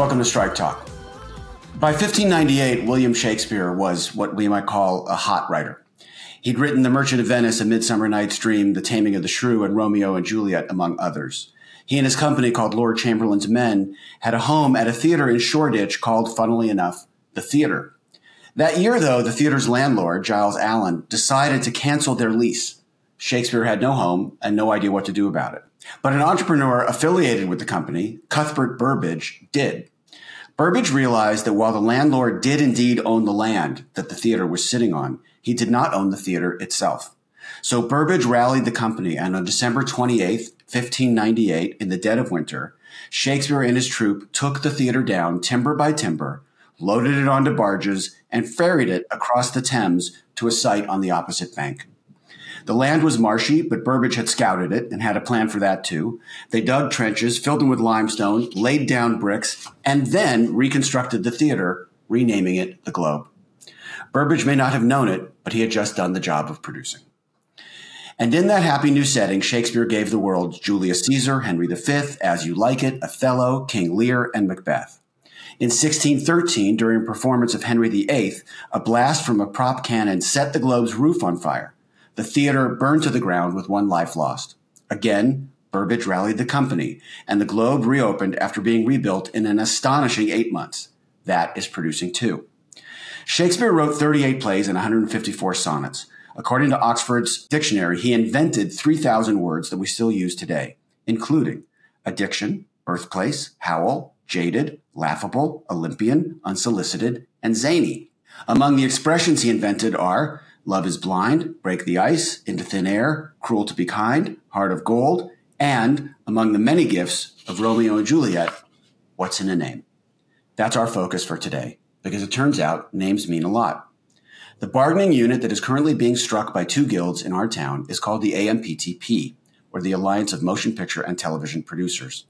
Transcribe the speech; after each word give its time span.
Welcome 0.00 0.16
to 0.16 0.24
Strike 0.24 0.54
Talk. 0.54 0.86
By 1.78 1.90
1598, 1.90 2.86
William 2.86 3.12
Shakespeare 3.12 3.70
was 3.70 4.14
what 4.14 4.34
we 4.34 4.48
might 4.48 4.64
call 4.64 5.06
a 5.08 5.14
hot 5.14 5.50
writer. 5.50 5.84
He'd 6.40 6.58
written 6.58 6.80
The 6.80 6.88
Merchant 6.88 7.20
of 7.20 7.26
Venice, 7.26 7.60
A 7.60 7.66
Midsummer 7.66 8.08
Night's 8.08 8.38
Dream, 8.38 8.72
The 8.72 8.80
Taming 8.80 9.14
of 9.14 9.20
the 9.20 9.28
Shrew, 9.28 9.62
and 9.62 9.76
Romeo 9.76 10.14
and 10.14 10.24
Juliet, 10.24 10.70
among 10.70 10.98
others. 10.98 11.52
He 11.84 11.98
and 11.98 12.06
his 12.06 12.16
company, 12.16 12.50
called 12.50 12.72
Lord 12.72 12.96
Chamberlain's 12.96 13.46
Men, 13.46 13.94
had 14.20 14.32
a 14.32 14.38
home 14.38 14.74
at 14.74 14.88
a 14.88 14.92
theater 14.94 15.28
in 15.28 15.38
Shoreditch 15.38 16.00
called, 16.00 16.34
funnily 16.34 16.70
enough, 16.70 17.06
The 17.34 17.42
Theater. 17.42 17.94
That 18.56 18.78
year, 18.78 18.98
though, 19.00 19.20
the 19.20 19.32
theater's 19.32 19.68
landlord, 19.68 20.24
Giles 20.24 20.56
Allen, 20.56 21.04
decided 21.10 21.62
to 21.64 21.70
cancel 21.70 22.14
their 22.14 22.30
lease. 22.30 22.80
Shakespeare 23.18 23.64
had 23.64 23.82
no 23.82 23.92
home 23.92 24.38
and 24.40 24.56
no 24.56 24.72
idea 24.72 24.92
what 24.92 25.04
to 25.04 25.12
do 25.12 25.28
about 25.28 25.52
it. 25.56 25.64
But 26.02 26.12
an 26.12 26.22
entrepreneur 26.22 26.84
affiliated 26.84 27.48
with 27.48 27.58
the 27.58 27.64
company, 27.64 28.20
Cuthbert 28.28 28.78
Burbage, 28.78 29.46
did. 29.52 29.90
Burbage 30.56 30.90
realized 30.90 31.46
that 31.46 31.54
while 31.54 31.72
the 31.72 31.80
landlord 31.80 32.42
did 32.42 32.60
indeed 32.60 33.00
own 33.04 33.24
the 33.24 33.32
land 33.32 33.86
that 33.94 34.08
the 34.08 34.14
theater 34.14 34.46
was 34.46 34.68
sitting 34.68 34.92
on, 34.92 35.20
he 35.40 35.54
did 35.54 35.70
not 35.70 35.94
own 35.94 36.10
the 36.10 36.16
theater 36.16 36.52
itself. 36.54 37.16
So 37.62 37.82
Burbage 37.82 38.24
rallied 38.24 38.64
the 38.64 38.70
company, 38.70 39.16
and 39.16 39.34
on 39.34 39.44
December 39.44 39.82
28, 39.82 40.40
1598, 40.40 41.76
in 41.80 41.88
the 41.88 41.96
dead 41.96 42.18
of 42.18 42.30
winter, 42.30 42.74
Shakespeare 43.08 43.62
and 43.62 43.76
his 43.76 43.88
troupe 43.88 44.30
took 44.32 44.62
the 44.62 44.70
theater 44.70 45.02
down 45.02 45.40
timber 45.40 45.74
by 45.74 45.92
timber, 45.92 46.42
loaded 46.78 47.16
it 47.16 47.28
onto 47.28 47.54
barges, 47.54 48.16
and 48.30 48.48
ferried 48.48 48.88
it 48.88 49.06
across 49.10 49.50
the 49.50 49.62
Thames 49.62 50.22
to 50.36 50.46
a 50.46 50.52
site 50.52 50.86
on 50.86 51.00
the 51.00 51.10
opposite 51.10 51.54
bank. 51.54 51.86
The 52.66 52.74
land 52.74 53.02
was 53.02 53.18
marshy, 53.18 53.62
but 53.62 53.84
Burbage 53.84 54.16
had 54.16 54.28
scouted 54.28 54.72
it 54.72 54.90
and 54.92 55.02
had 55.02 55.16
a 55.16 55.20
plan 55.20 55.48
for 55.48 55.58
that 55.60 55.84
too. 55.84 56.20
They 56.50 56.60
dug 56.60 56.90
trenches, 56.90 57.38
filled 57.38 57.60
them 57.60 57.68
with 57.68 57.80
limestone, 57.80 58.50
laid 58.50 58.86
down 58.86 59.18
bricks, 59.18 59.66
and 59.84 60.08
then 60.08 60.54
reconstructed 60.54 61.24
the 61.24 61.30
theater, 61.30 61.88
renaming 62.08 62.56
it 62.56 62.84
the 62.84 62.92
Globe. 62.92 63.26
Burbage 64.12 64.44
may 64.44 64.56
not 64.56 64.72
have 64.72 64.82
known 64.82 65.08
it, 65.08 65.32
but 65.44 65.52
he 65.52 65.60
had 65.60 65.70
just 65.70 65.96
done 65.96 66.12
the 66.12 66.20
job 66.20 66.50
of 66.50 66.62
producing. 66.62 67.02
And 68.18 68.34
in 68.34 68.48
that 68.48 68.62
happy 68.62 68.90
new 68.90 69.04
setting, 69.04 69.40
Shakespeare 69.40 69.86
gave 69.86 70.10
the 70.10 70.18
world 70.18 70.60
Julius 70.60 71.06
Caesar, 71.06 71.40
Henry 71.40 71.66
V, 71.66 72.16
As 72.20 72.46
You 72.46 72.54
Like 72.54 72.82
It, 72.82 73.02
Othello, 73.02 73.64
King 73.64 73.96
Lear, 73.96 74.30
and 74.34 74.46
Macbeth. 74.46 75.00
In 75.58 75.68
1613, 75.68 76.76
during 76.76 77.02
a 77.02 77.04
performance 77.04 77.54
of 77.54 77.64
Henry 77.64 77.88
VIII, 77.88 78.36
a 78.72 78.80
blast 78.80 79.24
from 79.24 79.40
a 79.40 79.46
prop 79.46 79.84
cannon 79.84 80.20
set 80.20 80.52
the 80.52 80.58
Globe's 80.58 80.94
roof 80.94 81.22
on 81.22 81.38
fire. 81.38 81.74
The 82.20 82.26
theater 82.26 82.68
burned 82.68 83.02
to 83.04 83.08
the 83.08 83.18
ground 83.18 83.54
with 83.54 83.70
one 83.70 83.88
life 83.88 84.14
lost. 84.14 84.54
Again, 84.90 85.52
Burbage 85.70 86.04
rallied 86.04 86.36
the 86.36 86.44
company, 86.44 87.00
and 87.26 87.40
the 87.40 87.46
Globe 87.46 87.86
reopened 87.86 88.38
after 88.38 88.60
being 88.60 88.84
rebuilt 88.84 89.30
in 89.30 89.46
an 89.46 89.58
astonishing 89.58 90.28
eight 90.28 90.52
months. 90.52 90.90
That 91.24 91.56
is 91.56 91.66
producing 91.66 92.12
two. 92.12 92.46
Shakespeare 93.24 93.72
wrote 93.72 93.94
38 93.94 94.38
plays 94.38 94.68
and 94.68 94.76
154 94.76 95.54
sonnets. 95.54 96.08
According 96.36 96.68
to 96.68 96.78
Oxford's 96.78 97.46
dictionary, 97.46 97.98
he 97.98 98.12
invented 98.12 98.70
3,000 98.70 99.40
words 99.40 99.70
that 99.70 99.78
we 99.78 99.86
still 99.86 100.12
use 100.12 100.36
today, 100.36 100.76
including 101.06 101.62
addiction, 102.04 102.66
birthplace, 102.84 103.52
howl, 103.60 104.14
jaded, 104.26 104.82
laughable, 104.92 105.64
Olympian, 105.70 106.38
unsolicited, 106.44 107.26
and 107.42 107.56
zany. 107.56 108.10
Among 108.46 108.76
the 108.76 108.84
expressions 108.84 109.40
he 109.40 109.48
invented 109.48 109.96
are 109.96 110.42
love 110.64 110.86
is 110.86 110.98
blind, 110.98 111.60
break 111.62 111.84
the 111.84 111.98
ice, 111.98 112.42
into 112.44 112.64
thin 112.64 112.86
air, 112.86 113.34
cruel 113.40 113.64
to 113.64 113.74
be 113.74 113.86
kind, 113.86 114.36
heart 114.48 114.72
of 114.72 114.84
gold, 114.84 115.30
and 115.58 116.14
among 116.26 116.52
the 116.52 116.58
many 116.58 116.84
gifts 116.84 117.34
of 117.46 117.60
Romeo 117.60 117.96
and 117.98 118.06
Juliet, 118.06 118.50
what's 119.16 119.40
in 119.40 119.48
a 119.48 119.56
name? 119.56 119.84
That's 120.56 120.76
our 120.76 120.86
focus 120.86 121.24
for 121.24 121.36
today, 121.36 121.78
because 122.02 122.22
it 122.22 122.32
turns 122.32 122.58
out 122.60 122.92
names 122.94 123.28
mean 123.28 123.44
a 123.44 123.48
lot. 123.48 123.88
The 124.60 124.66
bargaining 124.66 125.12
unit 125.12 125.40
that 125.42 125.52
is 125.52 125.60
currently 125.60 125.94
being 125.94 126.16
struck 126.16 126.52
by 126.52 126.64
two 126.64 126.86
guilds 126.86 127.22
in 127.22 127.32
our 127.32 127.48
town 127.48 127.86
is 127.88 128.00
called 128.00 128.20
the 128.20 128.34
AMPTP, 128.34 129.34
or 129.72 129.80
the 129.80 129.92
Alliance 129.92 130.32
of 130.32 130.42
Motion 130.42 130.74
Picture 130.74 131.00
and 131.00 131.18
Television 131.18 131.62
Producers. 131.62 132.26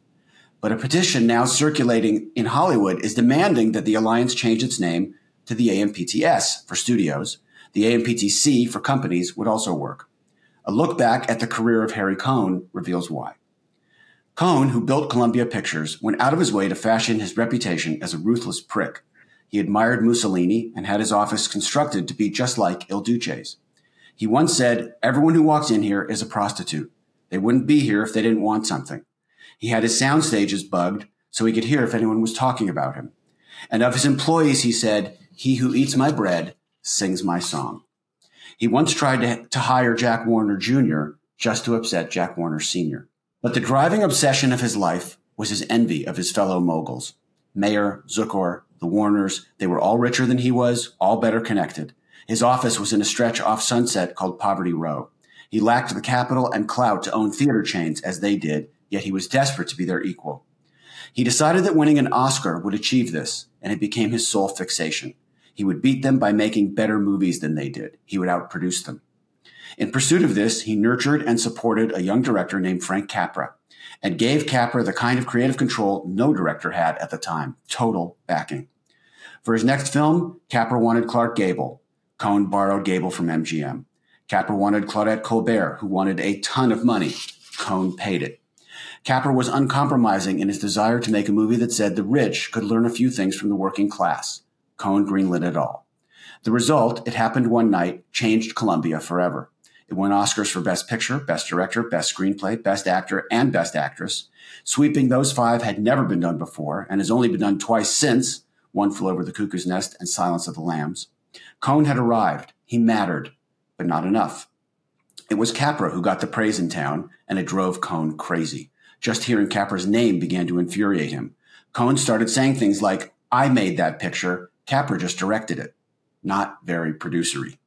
But 0.61 0.73
a 0.73 0.77
petition 0.77 1.27
now 1.27 1.45
circulating 1.45 2.31
in 2.37 2.47
Hollywood 2.47 3.05
is 3.05 3.15
demanding 3.15 3.73
that 3.73 3.85
the 3.85 3.95
alliance 3.95 4.35
change 4.35 4.63
its 4.63 4.79
name 4.79 5.15
to 5.47 5.55
the 5.55 5.69
AMPTS 5.69 6.67
for 6.69 6.77
studios. 6.77 7.39
The 7.73 7.85
AMPTC 7.85 8.69
for 8.69 8.81
companies 8.81 9.37
would 9.37 9.49
also 9.49 9.75
work. 9.75 10.09
A 10.65 10.73
look 10.73 10.99
back 10.99 11.31
at 11.31 11.41
the 11.41 11.47
career 11.47 11.83
of 11.83 11.93
Harry 11.93 12.17
Cohn 12.17 12.69
reveals 12.73 13.11
why. 13.11 13.35
Cohn, 14.35 14.71
who 14.71 14.81
built 14.81 15.11
Columbia 15.11 15.47
Pictures, 15.47 16.01
went 16.01 16.21
out 16.21 16.33
of 16.33 16.39
his 16.39 16.53
way 16.53 16.69
to 16.69 16.75
fashion 16.75 17.21
his 17.21 17.37
reputation 17.37 18.03
as 18.03 18.15
a 18.15 18.19
ruthless 18.19 18.61
prick 18.61 19.03
he 19.51 19.59
admired 19.59 20.05
Mussolini 20.05 20.73
and 20.77 20.87
had 20.87 21.01
his 21.01 21.11
office 21.11 21.49
constructed 21.49 22.07
to 22.07 22.15
be 22.15 22.31
just 22.31 22.57
like 22.57 22.89
Il 22.89 23.01
Duce's. 23.01 23.57
He 24.15 24.25
once 24.25 24.57
said, 24.57 24.95
Everyone 25.03 25.35
who 25.35 25.43
walks 25.43 25.73
in 25.73 25.83
here 25.83 26.05
is 26.05 26.23
a 26.23 26.27
prostitute. 26.27 26.93
They 27.31 27.39
wouldn't 27.39 27.67
be 27.67 27.81
here 27.81 28.05
if 28.05 28.15
they 28.15 28.23
didn't 28.23 28.43
want 28.43 28.69
something. 28.69 29.05
He 29.59 29.69
had 29.69 29.83
his 29.83 29.99
sound 29.99 30.25
stages 30.25 30.63
bugged 30.63 31.07
so 31.33 31.45
he 31.45 31.53
could 31.53 31.65
hear 31.65 31.83
if 31.83 31.95
anyone 31.95 32.21
was 32.21 32.33
talking 32.33 32.69
about 32.69 32.95
him. 32.95 33.11
And 33.73 33.83
of 33.83 33.95
his 33.95 34.05
employees, 34.05 34.63
he 34.63 34.71
said, 34.71 35.19
He 35.35 35.57
who 35.57 35.75
eats 35.75 35.97
my 35.97 36.13
bread 36.13 36.55
sings 36.83 37.23
my 37.23 37.39
song. 37.39 37.83
He 38.59 38.69
once 38.69 38.93
tried 38.93 39.21
to, 39.21 39.47
to 39.49 39.59
hire 39.59 39.95
Jack 39.95 40.27
Warner 40.27 40.57
Jr. 40.57 41.13
just 41.39 41.65
to 41.65 41.75
upset 41.75 42.11
Jack 42.11 42.37
Warner 42.37 42.61
Sr. 42.61 43.09
But 43.43 43.55
the 43.55 43.61
driving 43.61 44.03
obsession 44.03 44.53
of 44.53 44.61
his 44.61 44.77
life 44.77 45.17
was 45.37 45.49
his 45.49 45.65
envy 45.71 46.07
of 46.07 46.17
his 46.17 46.31
fellow 46.31 46.61
moguls. 46.61 47.15
Mayer, 47.55 48.05
Zukor, 48.07 48.63
the 48.81 48.87
Warners, 48.87 49.47
they 49.59 49.67
were 49.67 49.81
all 49.81 49.99
richer 49.99 50.27
than 50.27 50.39
he 50.39 50.51
was, 50.51 50.95
all 51.01 51.17
better 51.17 51.41
connected. 51.41 51.95
His 52.27 52.43
office 52.43 52.79
was 52.79 52.93
in 52.93 53.01
a 53.01 53.05
stretch 53.05 53.41
off 53.41 53.63
Sunset 53.63 54.15
called 54.15 54.39
Poverty 54.39 54.73
Row. 54.73 55.11
He 55.51 55.59
lacked 55.59 55.95
the 55.95 56.01
capital 56.01 56.51
and 56.53 56.69
clout 56.69 57.03
to 57.05 57.13
own 57.13 57.33
theater 57.33 57.63
chains 57.63 58.01
as 58.03 58.21
they 58.21 58.37
did, 58.37 58.69
yet 58.89 59.05
he 59.05 59.13
was 59.13 59.27
desperate 59.27 59.69
to 59.69 59.77
be 59.77 59.85
their 59.85 60.03
equal. 60.03 60.45
He 61.13 61.25
decided 61.25 61.65
that 61.65 61.75
winning 61.75 61.99
an 61.99 62.13
Oscar 62.13 62.59
would 62.61 62.75
achieve 62.75 63.11
this, 63.11 63.47
and 63.61 63.73
it 63.73 63.81
became 63.81 64.13
his 64.13 64.29
sole 64.29 64.49
fixation. 64.49 65.15
He 65.55 65.65
would 65.65 65.83
beat 65.83 66.03
them 66.03 66.19
by 66.19 66.33
making 66.33 66.75
better 66.75 66.99
movies 66.99 67.41
than 67.41 67.55
they 67.55 67.69
did. 67.69 67.99
He 68.05 68.19
would 68.19 68.29
outproduce 68.29 68.85
them. 68.85 69.03
In 69.79 69.93
pursuit 69.93 70.23
of 70.23 70.35
this, 70.35 70.63
he 70.63 70.75
nurtured 70.75 71.23
and 71.23 71.41
supported 71.41 71.95
a 71.95 72.03
young 72.03 72.23
director 72.23 72.61
named 72.61 72.83
Frank 72.83 73.09
Capra 73.09 73.55
and 74.03 74.19
gave 74.19 74.47
Capra 74.47 74.83
the 74.83 74.93
kind 74.93 75.19
of 75.19 75.27
creative 75.27 75.57
control 75.57 76.05
no 76.09 76.33
director 76.33 76.73
had 76.73 76.97
at 76.99 77.11
the 77.11 77.19
time 77.19 77.57
total 77.69 78.17
backing. 78.27 78.69
For 79.43 79.55
his 79.55 79.65
next 79.65 79.93
film, 79.93 80.41
Capra 80.49 80.79
wanted 80.79 81.09
Clark 81.09 81.37
Gable. 81.37 81.83
Cohn 82.19 82.47
borrowed 82.47 82.85
Gable 82.85 83.11
from 83.11 83.29
MGM. 83.29 83.85
Capra 84.29 84.55
wanted 84.55 84.87
Claudette 84.87 85.23
Colbert, 85.23 85.79
who 85.81 85.87
wanted 85.87 86.21
a 86.21 86.39
ton 86.41 86.71
of 86.71 86.85
money. 86.85 87.15
Cohn 87.59 87.97
paid 87.97 88.23
it. 88.23 88.41
Capra 89.05 89.33
was 89.33 89.49
uncompromising 89.49 90.41
in 90.41 90.49
his 90.49 90.59
desire 90.59 91.01
to 91.01 91.11
make 91.11 91.29
a 91.29 91.33
movie 91.33 91.57
that 91.57 91.73
said 91.73 91.97
the 91.97 92.03
rich 92.03 92.53
could 92.53 92.65
learn 92.65 92.85
a 92.85 92.91
few 92.91 93.11
things 93.11 93.37
from 93.37 93.49
the 93.49 93.57
working 93.57 93.89
class. 93.89 94.43
Cohn 94.81 95.07
greenlit 95.07 95.47
it 95.47 95.59
all. 95.59 95.87
The 96.45 96.51
result, 96.51 97.07
It 97.07 97.13
Happened 97.13 97.51
One 97.51 97.71
Night, 97.71 98.11
changed 98.13 98.57
Columbia 98.57 98.99
forever. 98.99 99.51
It 99.89 99.93
won 99.93 100.11
Oscars 100.11 100.51
for 100.51 100.63
Best 100.63 100.89
Picture, 100.89 101.19
Best 101.19 101.49
Director, 101.49 101.83
Best 101.83 102.17
Screenplay, 102.17 102.63
Best 102.63 102.89
Actor, 102.89 103.27
and 103.31 103.53
Best 103.53 103.77
Actress. 103.77 104.29
Sweeping 104.65 105.11
those 105.11 105.33
five 105.33 105.63
had 105.63 105.79
never 105.79 106.05
been 106.07 106.21
done 106.21 106.39
before 106.39 106.87
and 106.89 106.99
has 106.99 107.11
only 107.11 107.29
been 107.29 107.41
done 107.41 107.59
twice 107.59 107.91
since 107.91 108.45
One 108.73 108.91
Flew 108.91 109.11
Over 109.11 109.23
the 109.23 109.33
Cuckoo's 109.33 109.67
Nest 109.67 109.97
and 110.01 110.09
Silence 110.09 110.49
of 110.49 110.55
the 110.55 110.63
Lambs. 110.63 111.09
Cohn 111.61 111.85
had 111.85 111.99
arrived. 111.99 112.55
He 112.65 112.79
mattered, 112.79 113.33
but 113.77 113.87
not 113.87 114.07
enough. 114.07 114.49
It 115.29 115.35
was 115.35 115.53
Capra 115.53 115.91
who 115.91 116.01
got 116.01 116.21
the 116.21 116.27
praise 116.27 116.59
in 116.59 116.71
town, 116.71 117.11
and 117.29 117.39
it 117.39 117.47
drove 117.47 117.83
Cohn 117.83 118.17
crazy. 118.17 118.71
Just 118.99 119.25
hearing 119.25 119.49
Capra's 119.49 119.87
name 119.87 120.19
began 120.19 120.47
to 120.47 120.59
infuriate 120.59 121.11
him. 121.11 121.35
Cohn 121.75 121.99
started 121.99 122.31
saying 122.31 122.55
things 122.55 122.81
like, 122.81 123.13
I 123.31 123.49
made 123.49 123.77
that 123.77 124.01
picture, 124.01 124.50
Capra 124.71 125.01
just 125.01 125.19
directed 125.19 125.59
it. 125.59 125.75
Not 126.23 126.59
very 126.65 126.95
producery. 126.95 127.59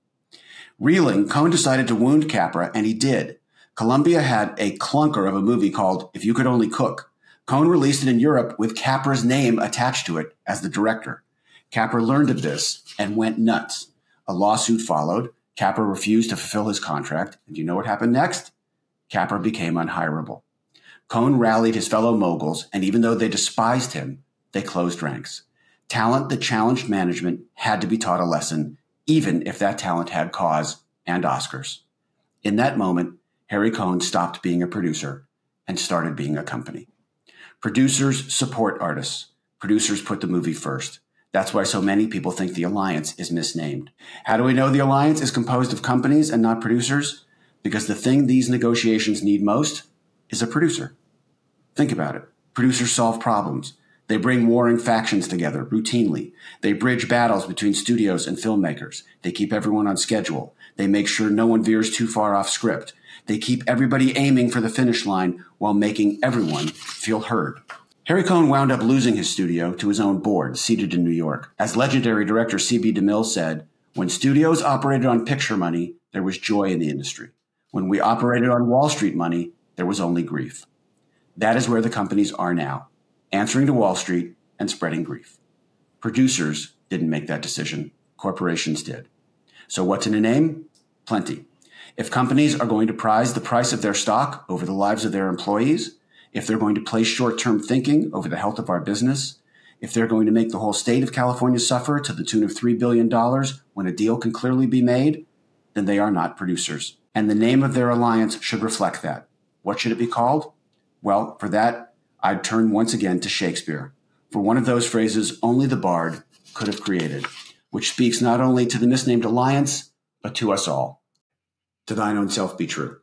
Reeling, 0.79 1.27
Cohn 1.27 1.49
decided 1.49 1.85
to 1.89 1.95
wound 1.95 2.29
Capra, 2.29 2.71
and 2.73 2.85
he 2.85 2.93
did. 2.93 3.39
Columbia 3.75 4.21
had 4.21 4.55
a 4.57 4.77
clunker 4.77 5.27
of 5.27 5.35
a 5.35 5.41
movie 5.41 5.69
called 5.69 6.09
If 6.13 6.23
You 6.23 6.33
Could 6.33 6.47
Only 6.47 6.69
Cook. 6.69 7.11
Cohn 7.45 7.67
released 7.67 8.03
it 8.03 8.09
in 8.09 8.21
Europe 8.21 8.55
with 8.57 8.77
Capra's 8.77 9.25
name 9.25 9.59
attached 9.59 10.05
to 10.05 10.17
it 10.17 10.33
as 10.47 10.61
the 10.61 10.69
director. 10.69 11.23
Capra 11.71 12.01
learned 12.01 12.29
of 12.29 12.41
this 12.41 12.83
and 12.97 13.17
went 13.17 13.37
nuts. 13.37 13.87
A 14.25 14.33
lawsuit 14.33 14.79
followed. 14.79 15.31
Capra 15.57 15.83
refused 15.83 16.29
to 16.29 16.37
fulfill 16.37 16.69
his 16.69 16.79
contract. 16.79 17.37
And 17.47 17.57
you 17.57 17.65
know 17.65 17.75
what 17.75 17.85
happened 17.85 18.13
next? 18.13 18.53
Capra 19.09 19.41
became 19.41 19.73
unhirable. 19.73 20.43
Cohn 21.09 21.37
rallied 21.37 21.75
his 21.75 21.89
fellow 21.89 22.15
moguls, 22.15 22.67
and 22.71 22.81
even 22.81 23.01
though 23.01 23.13
they 23.13 23.27
despised 23.27 23.91
him, 23.91 24.23
they 24.53 24.61
closed 24.61 25.03
ranks. 25.03 25.43
Talent 25.93 26.29
that 26.29 26.41
challenged 26.41 26.89
management 26.89 27.41
had 27.53 27.79
to 27.81 27.85
be 27.85 27.99
taught 27.99 28.19
a 28.19 28.25
lesson, 28.25 28.79
even 29.05 29.45
if 29.45 29.59
that 29.59 29.77
talent 29.77 30.09
had 30.09 30.31
cause 30.31 30.77
and 31.05 31.23
Oscars. 31.23 31.81
In 32.41 32.55
that 32.55 32.79
moment, 32.79 33.19
Harry 33.51 33.69
Cohn 33.69 34.01
stopped 34.01 34.41
being 34.41 34.63
a 34.63 34.67
producer 34.67 35.27
and 35.67 35.79
started 35.79 36.15
being 36.15 36.35
a 36.35 36.41
company. 36.41 36.87
Producers 37.61 38.33
support 38.33 38.81
artists. 38.81 39.27
Producers 39.59 40.01
put 40.01 40.19
the 40.19 40.25
movie 40.25 40.51
first. 40.51 40.97
That's 41.31 41.53
why 41.53 41.61
so 41.61 41.79
many 41.79 42.07
people 42.07 42.31
think 42.31 42.55
the 42.55 42.63
alliance 42.63 43.13
is 43.19 43.29
misnamed. 43.29 43.91
How 44.23 44.37
do 44.37 44.43
we 44.43 44.53
know 44.53 44.71
the 44.71 44.79
alliance 44.79 45.21
is 45.21 45.29
composed 45.29 45.73
of 45.73 45.83
companies 45.83 46.31
and 46.31 46.41
not 46.41 46.59
producers? 46.59 47.25
Because 47.61 47.85
the 47.85 47.93
thing 47.93 48.25
these 48.25 48.49
negotiations 48.49 49.21
need 49.21 49.43
most 49.43 49.83
is 50.31 50.41
a 50.41 50.47
producer. 50.47 50.95
Think 51.75 51.91
about 51.91 52.15
it. 52.15 52.23
Producers 52.55 52.91
solve 52.91 53.19
problems. 53.19 53.73
They 54.07 54.17
bring 54.17 54.47
warring 54.47 54.77
factions 54.77 55.27
together 55.27 55.65
routinely. 55.65 56.33
They 56.61 56.73
bridge 56.73 57.07
battles 57.07 57.45
between 57.45 57.73
studios 57.73 58.27
and 58.27 58.37
filmmakers. 58.37 59.03
They 59.21 59.31
keep 59.31 59.53
everyone 59.53 59.87
on 59.87 59.97
schedule. 59.97 60.55
They 60.75 60.87
make 60.87 61.07
sure 61.07 61.29
no 61.29 61.47
one 61.47 61.63
veers 61.63 61.95
too 61.95 62.07
far 62.07 62.35
off 62.35 62.49
script. 62.49 62.93
They 63.27 63.37
keep 63.37 63.63
everybody 63.65 64.17
aiming 64.17 64.49
for 64.49 64.59
the 64.59 64.69
finish 64.69 65.05
line 65.05 65.45
while 65.57 65.73
making 65.73 66.19
everyone 66.21 66.67
feel 66.67 67.21
heard. 67.21 67.61
Harry 68.05 68.23
Cohn 68.23 68.49
wound 68.49 68.69
up 68.69 68.81
losing 68.81 69.15
his 69.15 69.29
studio 69.29 69.73
to 69.73 69.87
his 69.87 70.01
own 70.01 70.19
board, 70.19 70.57
seated 70.57 70.93
in 70.93 71.05
New 71.05 71.09
York. 71.11 71.53
As 71.57 71.77
legendary 71.77 72.25
director 72.25 72.59
C.B. 72.59 72.93
DeMille 72.93 73.25
said, 73.25 73.65
when 73.93 74.09
studios 74.09 74.61
operated 74.61 75.05
on 75.05 75.25
picture 75.25 75.55
money, 75.55 75.95
there 76.11 76.23
was 76.23 76.37
joy 76.37 76.63
in 76.63 76.79
the 76.79 76.89
industry. 76.89 77.29
When 77.71 77.87
we 77.87 78.01
operated 78.01 78.49
on 78.49 78.67
Wall 78.67 78.89
Street 78.89 79.15
money, 79.15 79.51
there 79.77 79.85
was 79.85 80.01
only 80.01 80.23
grief. 80.23 80.65
That 81.37 81.55
is 81.55 81.69
where 81.69 81.81
the 81.81 81.89
companies 81.89 82.33
are 82.33 82.53
now 82.53 82.89
answering 83.33 83.65
to 83.65 83.73
Wall 83.73 83.95
Street 83.95 84.35
and 84.59 84.69
spreading 84.69 85.03
grief. 85.03 85.37
Producers 85.99 86.75
didn't 86.89 87.09
make 87.09 87.27
that 87.27 87.41
decision, 87.41 87.91
corporations 88.15 88.83
did. 88.83 89.09
So, 89.67 89.83
what's 89.83 90.07
in 90.07 90.13
a 90.13 90.21
name? 90.21 90.65
Plenty. 91.05 91.45
If 91.97 92.11
companies 92.11 92.59
are 92.59 92.65
going 92.67 92.87
to 92.87 92.93
prize 92.93 93.33
the 93.33 93.41
price 93.41 93.73
of 93.73 93.81
their 93.81 93.93
stock 93.93 94.45
over 94.47 94.65
the 94.65 94.73
lives 94.73 95.03
of 95.03 95.11
their 95.11 95.27
employees, 95.27 95.97
if 96.31 96.47
they're 96.47 96.57
going 96.57 96.75
to 96.75 96.81
place 96.81 97.07
short 97.07 97.39
term 97.39 97.61
thinking 97.61 98.11
over 98.13 98.29
the 98.29 98.37
health 98.37 98.59
of 98.59 98.69
our 98.69 98.79
business, 98.79 99.39
if 99.79 99.93
they're 99.93 100.07
going 100.07 100.25
to 100.25 100.31
make 100.31 100.49
the 100.49 100.59
whole 100.59 100.73
state 100.73 101.03
of 101.03 101.11
California 101.11 101.59
suffer 101.59 101.99
to 101.99 102.13
the 102.13 102.23
tune 102.23 102.43
of 102.43 102.51
$3 102.51 102.79
billion 102.79 103.09
when 103.73 103.85
a 103.85 103.91
deal 103.91 104.17
can 104.17 104.31
clearly 104.31 104.65
be 104.65 104.81
made, 104.81 105.25
then 105.73 105.85
they 105.85 105.99
are 105.99 106.11
not 106.11 106.37
producers. 106.37 106.97
And 107.13 107.29
the 107.29 107.35
name 107.35 107.63
of 107.63 107.73
their 107.73 107.89
alliance 107.89 108.41
should 108.41 108.61
reflect 108.61 109.01
that. 109.01 109.27
What 109.61 109.79
should 109.79 109.91
it 109.91 109.97
be 109.97 110.07
called? 110.07 110.53
Well, 111.01 111.37
for 111.37 111.49
that, 111.49 111.92
I'd 112.23 112.43
turn 112.43 112.71
once 112.71 112.93
again 112.93 113.19
to 113.19 113.29
Shakespeare 113.29 113.93
for 114.31 114.39
one 114.39 114.57
of 114.57 114.65
those 114.65 114.87
phrases 114.87 115.37
only 115.43 115.67
the 115.67 115.75
bard 115.75 116.23
could 116.53 116.67
have 116.67 116.81
created, 116.81 117.25
which 117.69 117.91
speaks 117.91 118.21
not 118.21 118.39
only 118.39 118.65
to 118.65 118.79
the 118.79 118.87
misnamed 118.87 119.25
alliance, 119.25 119.91
but 120.21 120.33
to 120.35 120.53
us 120.53 120.67
all. 120.67 121.03
To 121.87 121.93
thine 121.93 122.17
own 122.17 122.29
self 122.29 122.57
be 122.57 122.65
true. 122.65 122.97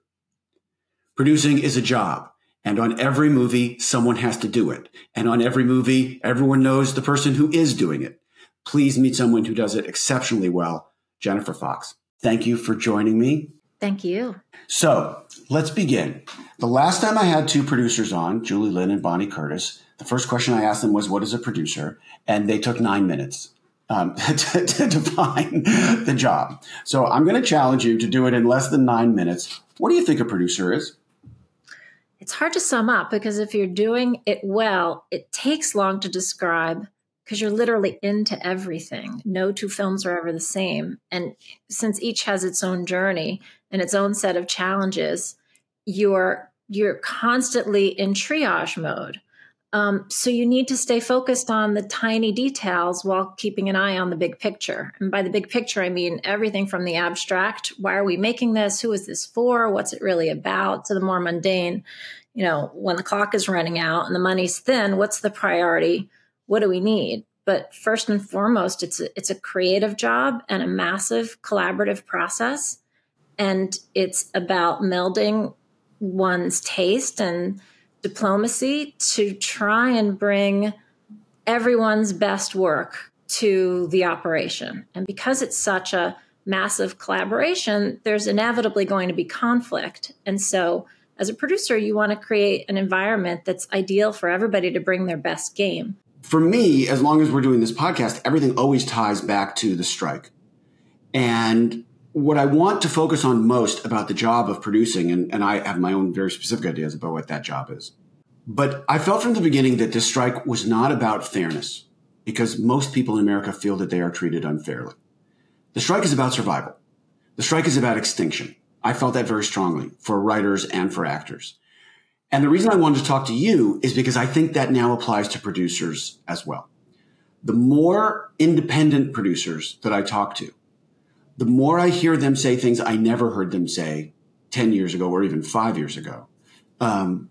Producing 1.16 1.58
is 1.58 1.76
a 1.76 1.82
job, 1.82 2.30
and 2.64 2.80
on 2.80 2.98
every 2.98 3.28
movie, 3.28 3.78
someone 3.78 4.16
has 4.16 4.38
to 4.38 4.48
do 4.48 4.70
it. 4.70 4.88
And 5.14 5.28
on 5.28 5.42
every 5.42 5.64
movie, 5.64 6.18
everyone 6.24 6.62
knows 6.62 6.94
the 6.94 7.02
person 7.02 7.34
who 7.34 7.52
is 7.52 7.74
doing 7.74 8.02
it. 8.02 8.20
Please 8.64 8.98
meet 8.98 9.14
someone 9.14 9.44
who 9.44 9.54
does 9.54 9.74
it 9.74 9.86
exceptionally 9.86 10.48
well, 10.48 10.92
Jennifer 11.20 11.52
Fox. 11.52 11.94
Thank 12.22 12.46
you 12.46 12.56
for 12.56 12.74
joining 12.74 13.18
me. 13.18 13.50
Thank 13.80 14.04
you. 14.04 14.40
So 14.66 15.22
let's 15.48 15.70
begin. 15.70 16.22
The 16.58 16.66
last 16.66 17.00
time 17.00 17.16
I 17.16 17.24
had 17.24 17.48
two 17.48 17.62
producers 17.62 18.12
on, 18.12 18.44
Julie 18.44 18.70
Lynn 18.70 18.90
and 18.90 19.02
Bonnie 19.02 19.26
Curtis, 19.26 19.82
the 19.98 20.04
first 20.04 20.28
question 20.28 20.54
I 20.54 20.62
asked 20.62 20.82
them 20.82 20.92
was, 20.92 21.08
What 21.08 21.22
is 21.22 21.34
a 21.34 21.38
producer? 21.38 21.98
And 22.28 22.48
they 22.48 22.58
took 22.58 22.80
nine 22.80 23.06
minutes. 23.06 23.50
Um, 23.88 24.14
to, 24.14 24.64
to 24.64 24.86
define 24.86 25.64
the 26.04 26.14
job. 26.16 26.62
So 26.84 27.06
I'm 27.06 27.24
going 27.24 27.42
to 27.42 27.46
challenge 27.46 27.84
you 27.84 27.98
to 27.98 28.06
do 28.06 28.28
it 28.28 28.34
in 28.34 28.44
less 28.44 28.68
than 28.68 28.84
nine 28.84 29.16
minutes. 29.16 29.60
What 29.78 29.90
do 29.90 29.96
you 29.96 30.06
think 30.06 30.20
a 30.20 30.24
producer 30.24 30.72
is? 30.72 30.94
It's 32.20 32.34
hard 32.34 32.52
to 32.52 32.60
sum 32.60 32.88
up 32.88 33.10
because 33.10 33.40
if 33.40 33.52
you're 33.52 33.66
doing 33.66 34.22
it 34.26 34.38
well, 34.44 35.06
it 35.10 35.32
takes 35.32 35.74
long 35.74 35.98
to 36.00 36.08
describe 36.08 36.86
because 37.24 37.40
you're 37.40 37.50
literally 37.50 37.98
into 38.02 38.44
everything. 38.46 39.22
No 39.24 39.50
two 39.50 39.68
films 39.68 40.06
are 40.06 40.18
ever 40.18 40.32
the 40.32 40.38
same. 40.38 40.98
And 41.10 41.34
since 41.68 42.00
each 42.00 42.24
has 42.24 42.44
its 42.44 42.62
own 42.62 42.86
journey 42.86 43.40
and 43.70 43.80
its 43.80 43.94
own 43.94 44.14
set 44.14 44.36
of 44.36 44.48
challenges, 44.48 45.36
you're 45.86 46.50
you're 46.68 46.94
constantly 46.94 47.88
in 47.88 48.14
triage 48.14 48.80
mode. 48.80 49.20
Um, 49.72 50.06
so 50.08 50.30
you 50.30 50.46
need 50.46 50.68
to 50.68 50.76
stay 50.76 50.98
focused 50.98 51.50
on 51.50 51.74
the 51.74 51.82
tiny 51.82 52.32
details 52.32 53.04
while 53.04 53.34
keeping 53.36 53.68
an 53.68 53.76
eye 53.76 53.98
on 53.98 54.10
the 54.10 54.16
big 54.16 54.38
picture. 54.38 54.92
And 54.98 55.10
by 55.10 55.22
the 55.22 55.30
big 55.30 55.48
picture, 55.48 55.82
I 55.82 55.88
mean 55.88 56.20
everything 56.24 56.66
from 56.66 56.84
the 56.84 56.96
abstract: 56.96 57.72
why 57.78 57.94
are 57.94 58.04
we 58.04 58.16
making 58.16 58.54
this? 58.54 58.80
Who 58.80 58.92
is 58.92 59.06
this 59.06 59.26
for? 59.26 59.70
What's 59.70 59.92
it 59.92 60.02
really 60.02 60.28
about? 60.28 60.86
To 60.86 60.94
the 60.94 61.00
more 61.00 61.20
mundane, 61.20 61.84
you 62.34 62.44
know, 62.44 62.70
when 62.74 62.96
the 62.96 63.02
clock 63.02 63.34
is 63.34 63.48
running 63.48 63.78
out 63.78 64.06
and 64.06 64.14
the 64.14 64.20
money's 64.20 64.58
thin, 64.58 64.96
what's 64.96 65.20
the 65.20 65.30
priority? 65.30 66.10
what 66.50 66.62
do 66.62 66.68
we 66.68 66.80
need? 66.80 67.24
But 67.44 67.72
first 67.72 68.08
and 68.08 68.20
foremost, 68.20 68.82
it's 68.82 68.98
a, 68.98 69.16
it's 69.16 69.30
a 69.30 69.36
creative 69.36 69.96
job 69.96 70.42
and 70.48 70.64
a 70.64 70.66
massive 70.66 71.40
collaborative 71.42 72.04
process. 72.04 72.78
And 73.40 73.76
it's 73.94 74.30
about 74.34 74.82
melding 74.82 75.54
one's 75.98 76.60
taste 76.60 77.20
and 77.20 77.60
diplomacy 78.02 78.94
to 78.98 79.34
try 79.34 79.90
and 79.90 80.16
bring 80.16 80.72
everyone's 81.46 82.12
best 82.12 82.54
work 82.54 83.10
to 83.28 83.88
the 83.88 84.04
operation. 84.04 84.86
And 84.94 85.06
because 85.06 85.42
it's 85.42 85.56
such 85.56 85.92
a 85.92 86.16
massive 86.46 86.98
collaboration, 86.98 88.00
there's 88.04 88.28
inevitably 88.28 88.84
going 88.84 89.08
to 89.08 89.14
be 89.14 89.24
conflict. 89.24 90.12
And 90.24 90.40
so, 90.40 90.86
as 91.18 91.28
a 91.28 91.34
producer, 91.34 91.76
you 91.76 91.96
want 91.96 92.12
to 92.12 92.16
create 92.16 92.64
an 92.68 92.78
environment 92.78 93.44
that's 93.44 93.66
ideal 93.72 94.12
for 94.12 94.28
everybody 94.28 94.70
to 94.70 94.80
bring 94.80 95.06
their 95.06 95.18
best 95.18 95.56
game 95.56 95.96
for 96.22 96.40
me, 96.40 96.88
as 96.88 97.02
long 97.02 97.20
as 97.20 97.30
we're 97.30 97.40
doing 97.40 97.60
this 97.60 97.72
podcast, 97.72 98.20
everything 98.24 98.56
always 98.56 98.84
ties 98.84 99.20
back 99.20 99.56
to 99.56 99.74
the 99.74 99.84
strike. 99.84 100.30
And 101.12 101.84
what 102.12 102.38
I 102.38 102.46
want 102.46 102.82
to 102.82 102.88
focus 102.88 103.24
on 103.24 103.46
most 103.46 103.84
about 103.84 104.08
the 104.08 104.14
job 104.14 104.50
of 104.50 104.62
producing, 104.62 105.10
and, 105.10 105.32
and 105.32 105.44
I 105.44 105.66
have 105.66 105.78
my 105.78 105.92
own 105.92 106.12
very 106.12 106.30
specific 106.30 106.66
ideas 106.66 106.94
about 106.94 107.12
what 107.12 107.28
that 107.28 107.42
job 107.42 107.70
is. 107.70 107.92
But 108.46 108.84
I 108.88 108.98
felt 108.98 109.22
from 109.22 109.34
the 109.34 109.40
beginning 109.40 109.76
that 109.76 109.92
this 109.92 110.06
strike 110.06 110.44
was 110.44 110.66
not 110.66 110.90
about 110.90 111.26
fairness 111.26 111.84
because 112.24 112.58
most 112.58 112.92
people 112.92 113.16
in 113.16 113.22
America 113.22 113.52
feel 113.52 113.76
that 113.76 113.90
they 113.90 114.00
are 114.00 114.10
treated 114.10 114.44
unfairly. 114.44 114.94
The 115.72 115.80
strike 115.80 116.04
is 116.04 116.12
about 116.12 116.32
survival. 116.32 116.76
The 117.36 117.42
strike 117.42 117.66
is 117.66 117.76
about 117.76 117.96
extinction. 117.96 118.56
I 118.82 118.92
felt 118.92 119.14
that 119.14 119.26
very 119.26 119.44
strongly 119.44 119.90
for 120.00 120.20
writers 120.20 120.64
and 120.64 120.92
for 120.92 121.06
actors. 121.06 121.58
And 122.32 122.42
the 122.42 122.48
reason 122.48 122.70
I 122.70 122.76
wanted 122.76 123.00
to 123.00 123.04
talk 123.04 123.26
to 123.26 123.34
you 123.34 123.80
is 123.82 123.94
because 123.94 124.16
I 124.16 124.26
think 124.26 124.52
that 124.52 124.72
now 124.72 124.92
applies 124.92 125.28
to 125.28 125.38
producers 125.38 126.18
as 126.26 126.46
well. 126.46 126.68
The 127.42 127.52
more 127.52 128.32
independent 128.38 129.12
producers 129.12 129.78
that 129.82 129.92
I 129.92 130.02
talk 130.02 130.34
to, 130.36 130.52
the 131.36 131.46
more 131.46 131.78
I 131.78 131.88
hear 131.88 132.16
them 132.16 132.36
say 132.36 132.56
things 132.56 132.80
I 132.80 132.96
never 132.96 133.30
heard 133.30 133.50
them 133.50 133.66
say 133.68 134.12
10 134.50 134.72
years 134.72 134.94
ago 134.94 135.10
or 135.10 135.22
even 135.22 135.42
five 135.42 135.78
years 135.78 135.96
ago. 135.96 136.26
Um, 136.80 137.30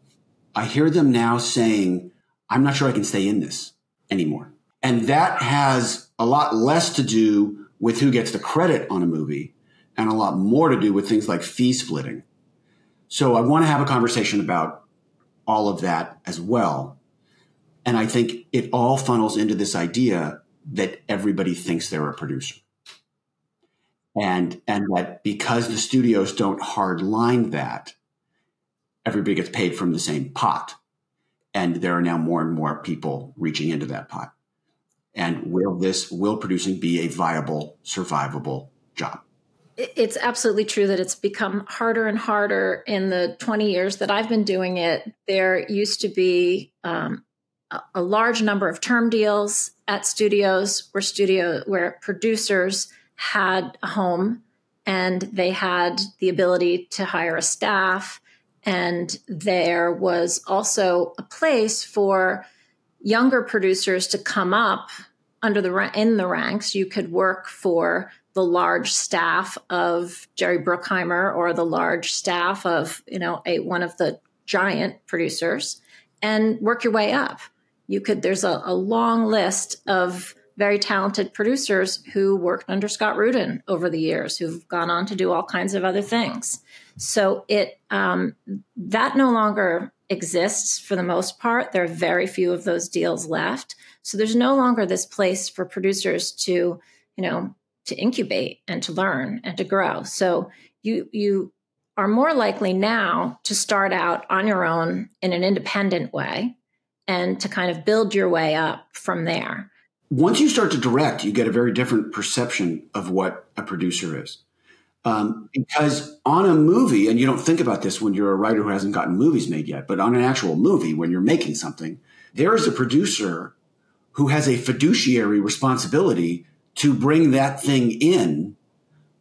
I 0.55 0.65
hear 0.65 0.89
them 0.89 1.11
now 1.11 1.37
saying, 1.37 2.11
I'm 2.49 2.63
not 2.63 2.75
sure 2.75 2.89
I 2.89 2.93
can 2.93 3.03
stay 3.03 3.27
in 3.27 3.39
this 3.39 3.73
anymore. 4.09 4.53
And 4.81 5.07
that 5.07 5.41
has 5.41 6.09
a 6.17 6.25
lot 6.25 6.55
less 6.55 6.95
to 6.95 7.03
do 7.03 7.67
with 7.79 7.99
who 7.99 8.11
gets 8.11 8.31
the 8.31 8.39
credit 8.39 8.87
on 8.89 9.03
a 9.03 9.07
movie 9.07 9.55
and 9.97 10.09
a 10.09 10.13
lot 10.13 10.37
more 10.37 10.69
to 10.69 10.79
do 10.79 10.93
with 10.93 11.07
things 11.07 11.27
like 11.27 11.43
fee 11.43 11.73
splitting. 11.73 12.23
So 13.07 13.35
I 13.35 13.41
want 13.41 13.63
to 13.63 13.67
have 13.67 13.81
a 13.81 13.85
conversation 13.85 14.39
about 14.39 14.83
all 15.45 15.67
of 15.67 15.81
that 15.81 16.19
as 16.25 16.39
well. 16.39 16.99
And 17.85 17.97
I 17.97 18.05
think 18.05 18.45
it 18.51 18.69
all 18.71 18.97
funnels 18.97 19.35
into 19.35 19.55
this 19.55 19.75
idea 19.75 20.41
that 20.73 21.01
everybody 21.09 21.53
thinks 21.53 21.89
they're 21.89 22.09
a 22.09 22.13
producer. 22.13 22.55
And, 24.19 24.61
and 24.67 24.85
that 24.95 25.23
because 25.23 25.67
the 25.67 25.77
studios 25.77 26.33
don't 26.33 26.61
hard 26.61 27.01
line 27.01 27.51
that, 27.51 27.93
everybody 29.05 29.35
gets 29.35 29.49
paid 29.49 29.75
from 29.75 29.93
the 29.93 29.99
same 29.99 30.29
pot. 30.29 30.75
And 31.53 31.77
there 31.77 31.93
are 31.93 32.01
now 32.01 32.17
more 32.17 32.41
and 32.41 32.53
more 32.53 32.81
people 32.81 33.33
reaching 33.37 33.69
into 33.69 33.85
that 33.87 34.09
pot. 34.09 34.33
And 35.15 35.51
will 35.51 35.77
this, 35.77 36.11
will 36.11 36.37
producing 36.37 36.79
be 36.79 37.01
a 37.01 37.07
viable, 37.07 37.77
survivable 37.83 38.69
job? 38.95 39.21
it's 39.95 40.17
absolutely 40.17 40.65
true 40.65 40.87
that 40.87 40.99
it's 40.99 41.15
become 41.15 41.65
harder 41.69 42.05
and 42.05 42.17
harder 42.17 42.83
in 42.85 43.09
the 43.09 43.37
20 43.39 43.71
years 43.71 43.97
that 43.97 44.11
I've 44.11 44.27
been 44.27 44.43
doing 44.43 44.75
it. 44.75 45.13
There 45.25 45.65
used 45.71 46.01
to 46.01 46.09
be 46.09 46.73
um, 46.83 47.23
a, 47.95 48.01
large 48.01 48.41
number 48.41 48.67
of 48.67 48.81
term 48.81 49.09
deals 49.09 49.71
at 49.87 50.05
studios 50.05 50.89
where 50.91 51.01
studio 51.01 51.63
where 51.65 51.97
producers 52.01 52.91
had 53.19 53.77
a 53.83 53.87
home 53.87 54.41
and 54.85 55.21
they 55.21 55.51
had 55.51 55.99
the 56.19 56.29
ability 56.29 56.87
to 56.91 57.03
hire 57.03 57.35
a 57.35 57.41
staff 57.41 58.21
and 58.63 59.17
there 59.27 59.91
was 59.91 60.41
also 60.47 61.13
a 61.17 61.23
place 61.23 61.83
for 61.83 62.45
younger 63.01 63.41
producers 63.43 64.07
to 64.07 64.17
come 64.17 64.53
up 64.53 64.89
under 65.41 65.61
the 65.61 65.91
in 65.99 66.17
the 66.17 66.27
ranks 66.27 66.75
you 66.75 66.85
could 66.85 67.11
work 67.11 67.47
for 67.47 68.11
the 68.33 68.43
large 68.43 68.91
staff 68.91 69.57
of 69.69 70.27
Jerry 70.35 70.59
Bruckheimer 70.59 71.35
or 71.35 71.51
the 71.51 71.65
large 71.65 72.13
staff 72.13 72.65
of, 72.65 73.03
you 73.05 73.19
know, 73.19 73.41
a 73.45 73.59
one 73.59 73.83
of 73.83 73.97
the 73.97 74.19
giant 74.45 75.05
producers 75.07 75.81
and 76.21 76.59
work 76.61 76.83
your 76.83 76.93
way 76.93 77.11
up. 77.11 77.39
you 77.87 77.99
could, 77.99 78.21
there's 78.21 78.43
a, 78.43 78.61
a 78.63 78.73
long 78.73 79.25
list 79.25 79.77
of 79.87 80.35
very 80.59 80.77
talented 80.77 81.33
producers 81.33 82.03
who 82.11 82.35
worked 82.35 82.65
under 82.67 82.89
Scott 82.89 83.15
Rudin 83.15 83.63
over 83.69 83.89
the 83.89 83.99
years, 83.99 84.37
who've 84.37 84.67
gone 84.67 84.89
on 84.89 85.05
to 85.05 85.15
do 85.15 85.31
all 85.31 85.41
kinds 85.41 85.73
of 85.73 85.85
other 85.85 86.01
things. 86.01 86.59
So 86.97 87.45
it 87.47 87.79
um, 87.89 88.35
that 88.75 89.15
no 89.15 89.31
longer 89.31 89.93
exists 90.09 90.77
for 90.77 90.97
the 90.97 91.03
most 91.03 91.39
part. 91.39 91.71
There 91.71 91.85
are 91.85 91.87
very 91.87 92.27
few 92.27 92.51
of 92.51 92.65
those 92.65 92.89
deals 92.89 93.25
left. 93.25 93.75
So 94.01 94.17
there's 94.17 94.35
no 94.35 94.53
longer 94.53 94.85
this 94.85 95.05
place 95.05 95.47
for 95.47 95.63
producers 95.63 96.33
to, 96.43 96.51
you 97.15 97.23
know, 97.23 97.55
to 97.85 97.95
incubate 97.95 98.59
and 98.67 98.83
to 98.83 98.91
learn 98.91 99.39
and 99.45 99.57
to 99.57 99.63
grow. 99.63 100.03
So 100.03 100.51
you 100.83 101.07
you 101.13 101.53
are 101.95 102.07
more 102.09 102.33
likely 102.33 102.73
now 102.73 103.39
to 103.43 103.55
start 103.55 103.93
out 103.93 104.25
on 104.29 104.45
your 104.45 104.65
own 104.65 105.09
in 105.21 105.31
an 105.31 105.45
independent 105.45 106.11
way 106.11 106.57
and 107.07 107.39
to 107.39 107.47
kind 107.47 107.71
of 107.71 107.85
build 107.85 108.13
your 108.13 108.27
way 108.27 108.55
up 108.55 108.87
from 108.91 109.23
there 109.23 109.71
once 110.09 110.39
you 110.39 110.49
start 110.49 110.71
to 110.71 110.77
direct, 110.77 111.23
you 111.23 111.31
get 111.31 111.47
a 111.47 111.51
very 111.51 111.71
different 111.71 112.11
perception 112.11 112.87
of 112.93 113.11
what 113.11 113.45
a 113.55 113.61
producer 113.61 114.21
is. 114.21 114.39
Um, 115.05 115.49
because 115.53 116.19
on 116.25 116.45
a 116.45 116.55
movie, 116.55 117.07
and 117.07 117.19
you 117.19 117.25
don't 117.25 117.39
think 117.39 117.59
about 117.59 117.81
this 117.81 118.01
when 118.01 118.13
you're 118.13 118.31
a 118.31 118.35
writer 118.35 118.63
who 118.63 118.69
hasn't 118.69 118.93
gotten 118.93 119.15
movies 119.15 119.47
made 119.47 119.67
yet, 119.67 119.87
but 119.87 119.99
on 119.99 120.15
an 120.15 120.23
actual 120.23 120.55
movie, 120.55 120.93
when 120.93 121.09
you're 121.09 121.21
making 121.21 121.55
something, 121.55 121.99
there 122.33 122.53
is 122.53 122.67
a 122.67 122.71
producer 122.71 123.55
who 124.13 124.27
has 124.27 124.49
a 124.49 124.57
fiduciary 124.57 125.39
responsibility 125.39 126.45
to 126.75 126.93
bring 126.93 127.31
that 127.31 127.61
thing 127.61 127.91
in 127.91 128.57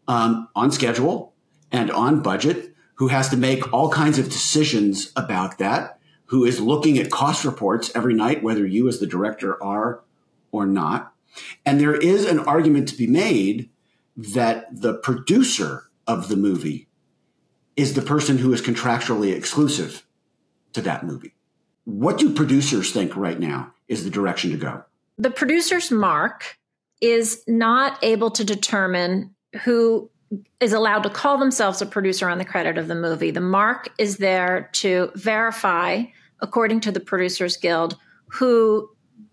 um, 0.09 0.49
on 0.57 0.73
schedule 0.73 1.35
and 1.71 1.91
on 1.91 2.23
budget, 2.23 2.75
who 2.95 3.09
has 3.09 3.29
to 3.29 3.37
make 3.37 3.73
all 3.73 3.91
kinds 3.91 4.19
of 4.19 4.29
decisions 4.29 5.13
about 5.15 5.59
that, 5.59 6.01
who 6.27 6.45
is 6.45 6.61
looking 6.61 6.99
at 6.99 7.11
cost 7.11 7.45
reports 7.45 7.93
every 7.95 8.15
night, 8.15 8.43
whether 8.43 8.67
you 8.67 8.89
as 8.89 8.99
the 8.99 9.07
director 9.07 9.63
are 9.63 10.01
or 10.53 10.67
not. 10.67 11.13
And 11.65 11.81
there 11.81 11.95
is 11.95 12.25
an 12.25 12.41
argument 12.41 12.89
to 12.89 12.97
be 12.97 13.07
made 13.07 13.71
that 14.17 14.67
the 14.81 14.95
producer 14.95 15.85
of 16.07 16.29
the 16.29 16.37
movie 16.37 16.89
is 17.77 17.95
the 17.95 18.03
person 18.03 18.39
who 18.39 18.53
is 18.53 18.61
contractually 18.61 19.35
exclusive 19.35 20.05
to 20.73 20.81
that 20.83 21.05
movie. 21.05 21.35
What 21.85 22.19
do 22.19 22.35
producers 22.35 22.93
think 22.93 23.17
right 23.17 23.39
now 23.39 23.73
is 23.87 24.05
the 24.05 24.11
direction 24.11 24.51
to 24.51 24.57
go? 24.57 24.85
The 25.17 25.31
producer's 25.31 25.91
mark 25.91 26.59
is 27.01 27.45
not 27.47 28.03
able 28.03 28.31
to 28.33 28.45
determine 28.45 29.35
who 29.63 30.11
is 30.61 30.73
allowed 30.73 31.05
to 31.05 31.11
call 31.11 31.39
themselves 31.39 31.81
a 31.81 31.87
producer 31.87 32.29
on 32.29 32.39
the 32.39 32.45
credit 32.45 32.77
of 32.77 32.89
the 32.89 32.95
movie. 32.95 33.31
The 33.31 33.41
mark 33.41 33.89
is 33.99 34.19
there 34.19 34.69
to 34.75 35.11
verify, 35.15 36.03
according 36.41 36.81
to 36.81 36.93
the 36.93 37.01
Producers 37.01 37.57
Guild, 37.57 37.97
who 38.27 38.91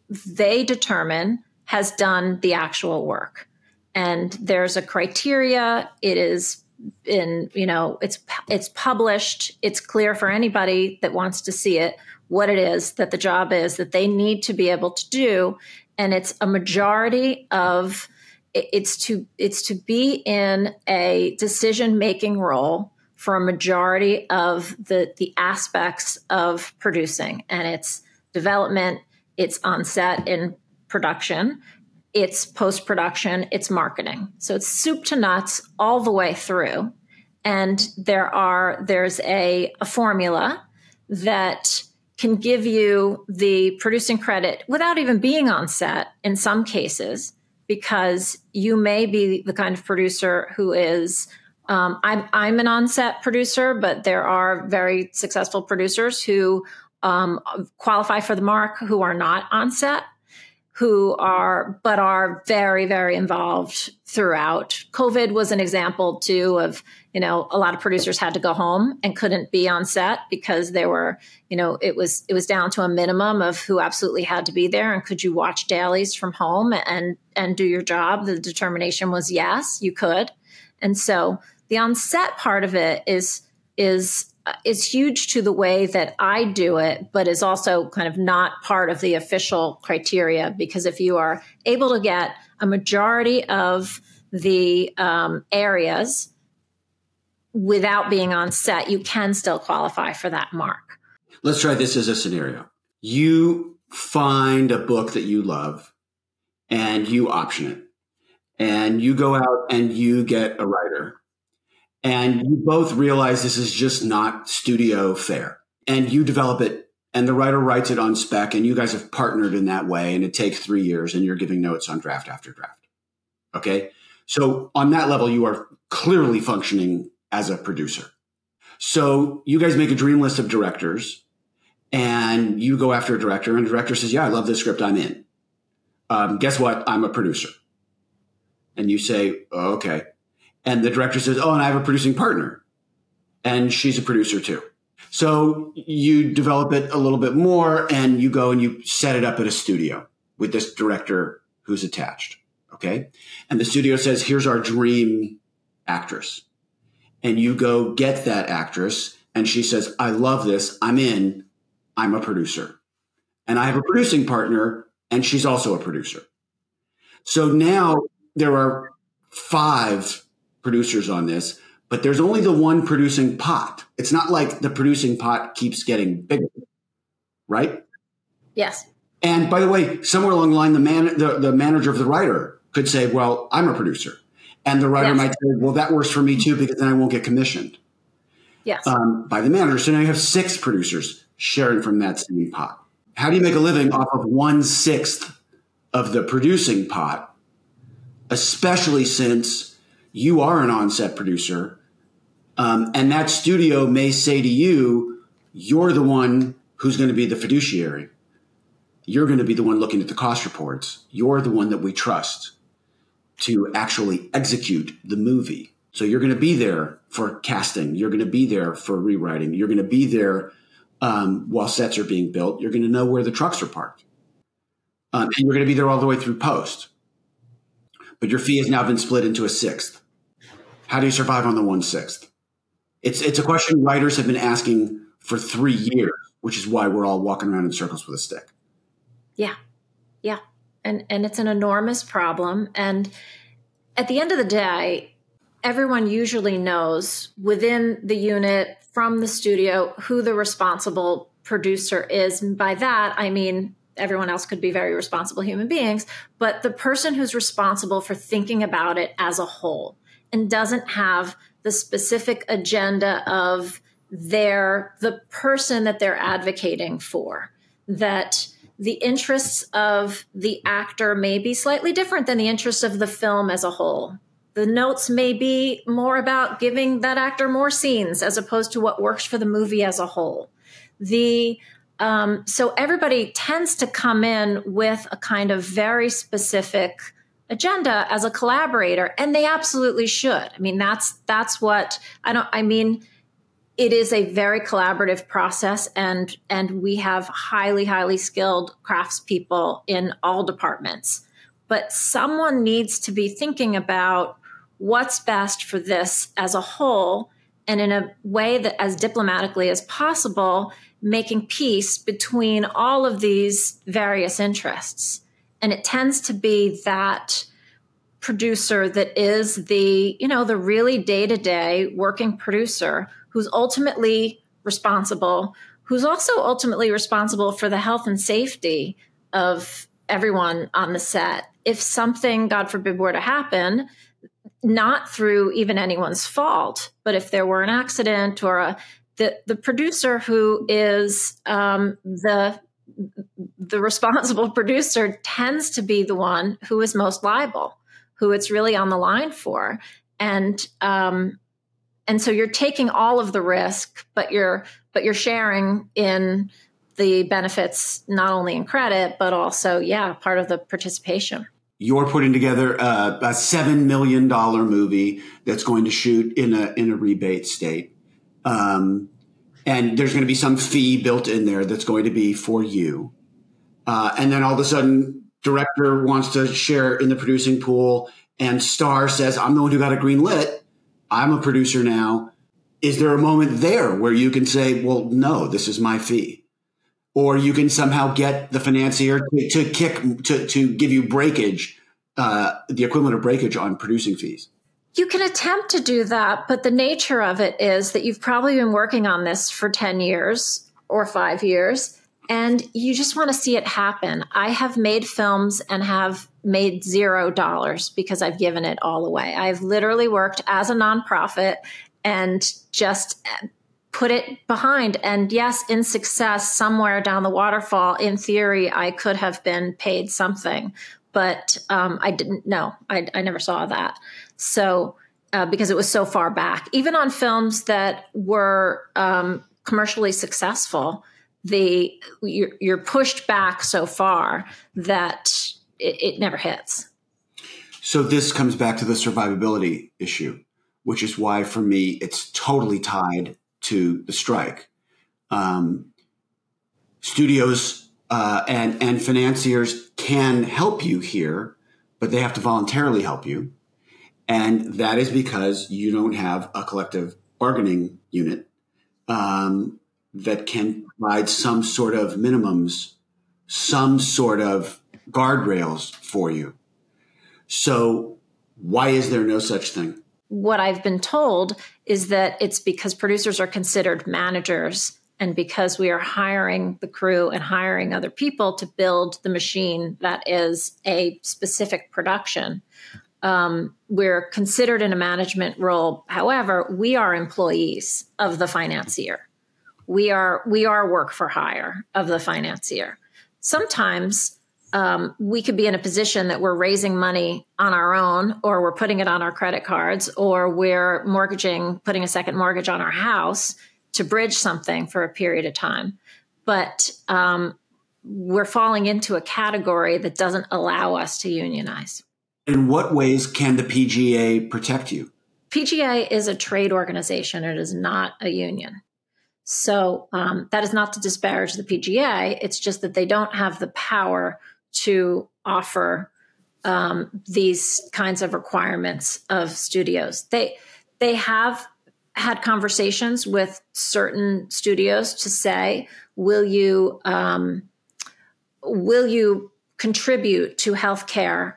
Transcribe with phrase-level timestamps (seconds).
[0.10, 3.48] they determine has done the actual work.
[3.94, 5.90] And there's a criteria.
[6.02, 6.64] It is
[7.06, 8.20] in, you know, it's
[8.50, 9.58] it's published.
[9.62, 11.96] It's clear for anybody that wants to see it
[12.28, 15.58] what it is that the job is that they need to be able to do.
[15.98, 18.10] And it's a majority of
[18.54, 25.14] it's to it's to be in a decision making role for a majority of the
[25.18, 28.02] the aspects of producing and it's
[28.34, 29.02] development
[29.38, 30.56] it's on set in
[30.88, 31.62] production,
[32.14, 34.30] it's post production, it's marketing.
[34.38, 36.94] So it's soup to nuts all the way through.
[37.44, 40.66] And there are there's a, a formula
[41.10, 41.84] that
[42.18, 47.34] can give you the producing credit without even being on set in some cases,
[47.68, 51.28] because you may be the kind of producer who is
[51.68, 56.64] um, I'm I'm an on-set producer, but there are very successful producers who
[57.06, 57.40] um,
[57.78, 60.04] qualify for the mark who are not on set
[60.72, 64.84] who are but are very very involved throughout.
[64.92, 66.84] Covid was an example too of
[67.14, 70.20] you know a lot of producers had to go home and couldn't be on set
[70.30, 71.18] because there were
[71.50, 74.52] you know it was it was down to a minimum of who absolutely had to
[74.52, 78.26] be there and could you watch dailies from home and and do your job?
[78.26, 80.32] The determination was yes you could.
[80.82, 83.44] And so the on set part of it is
[83.78, 84.26] is
[84.64, 88.62] is huge to the way that I do it, but is also kind of not
[88.64, 94.02] part of the official criteria because if you are able to get a majority of
[94.32, 96.32] the um, areas
[97.54, 101.00] without being on set, you can still qualify for that mark.
[101.42, 102.70] Let's try this as a scenario.
[103.02, 105.94] You find a book that you love
[106.70, 107.84] and you option it,
[108.60, 111.22] and you go out and you get a writer
[112.06, 115.58] and you both realize this is just not studio fare.
[115.88, 119.12] And you develop it and the writer writes it on spec and you guys have
[119.12, 122.28] partnered in that way and it takes three years and you're giving notes on draft
[122.28, 122.88] after draft.
[123.56, 123.90] Okay?
[124.28, 128.06] So on that level you are clearly functioning as a producer.
[128.78, 131.24] So you guys make a dream list of directors
[131.92, 134.82] and you go after a director and the director says yeah i love this script.
[134.82, 135.26] I'm in.
[136.12, 136.84] Um, guess what?
[136.88, 137.50] I'm a producer.
[138.78, 140.04] And you say oh, okay
[140.66, 142.64] and the director says, Oh, and I have a producing partner.
[143.44, 144.62] And she's a producer too.
[145.12, 149.24] So you develop it a little bit more and you go and you set it
[149.24, 150.08] up at a studio
[150.38, 152.38] with this director who's attached.
[152.74, 153.10] Okay.
[153.50, 155.40] And the studio says, Here's our dream
[155.88, 156.42] actress.
[157.24, 160.78] And you go get that actress and she says, I love this.
[160.82, 161.46] I'm in.
[161.96, 162.80] I'm a producer.
[163.48, 166.24] And I have a producing partner and she's also a producer.
[167.24, 168.02] So now
[168.36, 168.92] there are
[169.30, 170.25] five
[170.66, 173.86] producers on this, but there's only the one producing pot.
[174.00, 176.48] It's not like the producing pot keeps getting bigger,
[177.48, 177.84] right?
[178.56, 178.88] Yes.
[179.22, 182.06] And by the way, somewhere along the line, the man, the, the manager of the
[182.06, 184.18] writer could say, "Well, I'm a producer,"
[184.66, 185.18] and the writer yes.
[185.18, 187.78] might say, "Well, that works for me too, because then I won't get commissioned."
[188.64, 188.86] Yes.
[188.88, 189.78] Um, by the manager.
[189.78, 192.84] So now you have six producers sharing from that same pot.
[193.16, 195.40] How do you make a living off of one sixth
[195.94, 197.36] of the producing pot?
[198.32, 199.75] Especially since
[200.16, 201.80] you are an on-set producer,
[202.58, 207.26] um, and that studio may say to you, "You're the one who's going to be
[207.26, 208.10] the fiduciary."
[209.06, 211.06] you're going to be the one looking at the cost reports.
[211.12, 212.52] You're the one that we trust
[213.38, 215.74] to actually execute the movie.
[215.92, 217.96] So you're going to be there for casting.
[217.96, 219.54] You're going to be there for rewriting.
[219.54, 220.52] You're going to be there
[221.02, 222.62] um, while sets are being built.
[222.62, 224.04] You're going to know where the trucks are parked.
[225.14, 226.90] Um, and you're going to be there all the way through post.
[228.20, 230.02] But your fee has now been split into a sixth.
[230.88, 232.32] How do you survive on the one sixth?
[233.02, 236.12] It's it's a question writers have been asking for three years,
[236.42, 238.48] which is why we're all walking around in circles with a stick.
[239.36, 239.56] Yeah,
[240.22, 240.40] yeah,
[240.84, 242.70] and and it's an enormous problem.
[242.76, 243.10] And
[243.98, 245.16] at the end of the day,
[245.64, 252.42] everyone usually knows within the unit from the studio who the responsible producer is.
[252.42, 256.06] And by that, I mean everyone else could be very responsible human beings,
[256.38, 259.98] but the person who's responsible for thinking about it as a whole
[260.36, 267.52] and doesn't have the specific agenda of their the person that they're advocating for
[267.88, 273.08] that the interests of the actor may be slightly different than the interests of the
[273.08, 274.18] film as a whole.
[274.56, 279.02] The notes may be more about giving that actor more scenes as opposed to what
[279.02, 280.50] works for the movie as a whole.
[281.00, 281.58] The
[282.00, 287.00] um, so everybody tends to come in with a kind of very specific
[287.50, 290.32] agenda as a collaborator, and they absolutely should.
[290.34, 292.48] I mean, that's that's what I don't.
[292.52, 293.06] I mean,
[293.78, 300.14] it is a very collaborative process, and and we have highly highly skilled craftspeople in
[300.24, 301.22] all departments.
[301.68, 304.38] But someone needs to be thinking about
[304.78, 307.32] what's best for this as a whole
[307.68, 310.72] and in a way that as diplomatically as possible
[311.02, 315.22] making peace between all of these various interests.
[315.66, 317.44] And it tends to be that
[318.20, 324.44] producer that is the, you know, the really day to day working producer who's ultimately
[324.64, 328.96] responsible, who's also ultimately responsible for the health and safety
[329.34, 331.46] of everyone on the set.
[331.66, 333.90] If something, God forbid, were to happen,
[334.62, 338.78] not through even anyone's fault, but if there were an accident or a
[339.18, 342.60] the the producer who is um, the
[343.58, 347.78] the responsible producer tends to be the one who is most liable,
[348.16, 349.80] who it's really on the line for,
[350.20, 351.40] and um,
[352.08, 356.52] and so you're taking all of the risk, but you're but you're sharing in
[356.96, 361.48] the benefits not only in credit but also yeah part of the participation.
[361.78, 366.74] You're putting together a, a seven million dollar movie that's going to shoot in a
[366.78, 367.96] in a rebate state.
[368.46, 369.10] Um,
[369.66, 372.64] and there's going to be some fee built in there that's going to be for
[372.64, 373.14] you.
[373.88, 378.10] Uh, and then all of a sudden, director wants to share in the producing pool,
[378.40, 380.64] and star says, "I'm the one who got a green lit.
[381.10, 382.32] I'm a producer now."
[382.82, 386.46] Is there a moment there where you can say, "Well, no, this is my fee,"
[387.14, 391.80] or you can somehow get the financier to, to kick to to give you breakage,
[392.18, 394.50] uh, the equivalent of breakage on producing fees?
[394.96, 398.56] You can attempt to do that, but the nature of it is that you've probably
[398.56, 403.34] been working on this for 10 years or five years, and you just want to
[403.34, 404.24] see it happen.
[404.32, 409.36] I have made films and have made zero dollars because I've given it all away.
[409.36, 411.58] I've literally worked as a nonprofit
[412.04, 413.26] and just
[413.92, 414.98] put it behind.
[415.04, 420.10] And yes, in success, somewhere down the waterfall, in theory, I could have been paid
[420.12, 420.74] something,
[421.12, 422.74] but um, I didn't know.
[422.90, 423.98] I, I never saw that.
[424.38, 424.96] So,
[425.34, 431.04] uh, because it was so far back, even on films that were um, commercially successful,
[431.44, 431.94] the
[432.24, 434.46] you're, you're, pushed back so far
[434.76, 435.32] that
[435.78, 436.90] it, it never hits.
[437.82, 440.44] So this comes back to the survivability issue,
[440.84, 444.70] which is why for me it's totally tied to the strike.
[445.30, 445.94] Um,
[447.02, 451.56] studios uh, and and financiers can help you here,
[452.00, 453.54] but they have to voluntarily help you.
[454.28, 458.48] And that is because you don't have a collective bargaining unit
[459.08, 459.80] um,
[460.14, 462.94] that can provide some sort of minimums,
[463.48, 466.56] some sort of guardrails for you.
[467.48, 468.18] So,
[468.56, 470.02] why is there no such thing?
[470.30, 475.92] What I've been told is that it's because producers are considered managers and because we
[475.92, 481.20] are hiring the crew and hiring other people to build the machine that is a
[481.22, 482.62] specific production
[483.24, 486.04] um, we're considered in a management role.
[486.08, 489.28] However, we are employees of the financier.
[489.88, 492.98] We are we are work for hire of the financier.
[493.40, 494.40] Sometimes
[494.74, 498.62] um, we could be in a position that we're raising money on our own, or
[498.62, 502.82] we're putting it on our credit cards, or we're mortgaging, putting a second mortgage on
[502.82, 503.56] our house
[503.94, 505.98] to bridge something for a period of time.
[506.44, 507.58] But um,
[508.04, 512.04] we're falling into a category that doesn't allow us to unionize.
[512.48, 515.12] In what ways can the PGA protect you?
[515.50, 518.82] PGA is a trade organization, it is not a union.
[519.46, 522.38] So um, that is not to disparage the PGA.
[522.42, 524.40] It's just that they don't have the power
[524.84, 526.12] to offer
[526.64, 530.24] um, these kinds of requirements of studios.
[530.26, 530.58] They
[531.00, 531.66] they have
[532.14, 537.70] had conversations with certain studios to say, will you um,
[538.64, 541.56] will you contribute to healthcare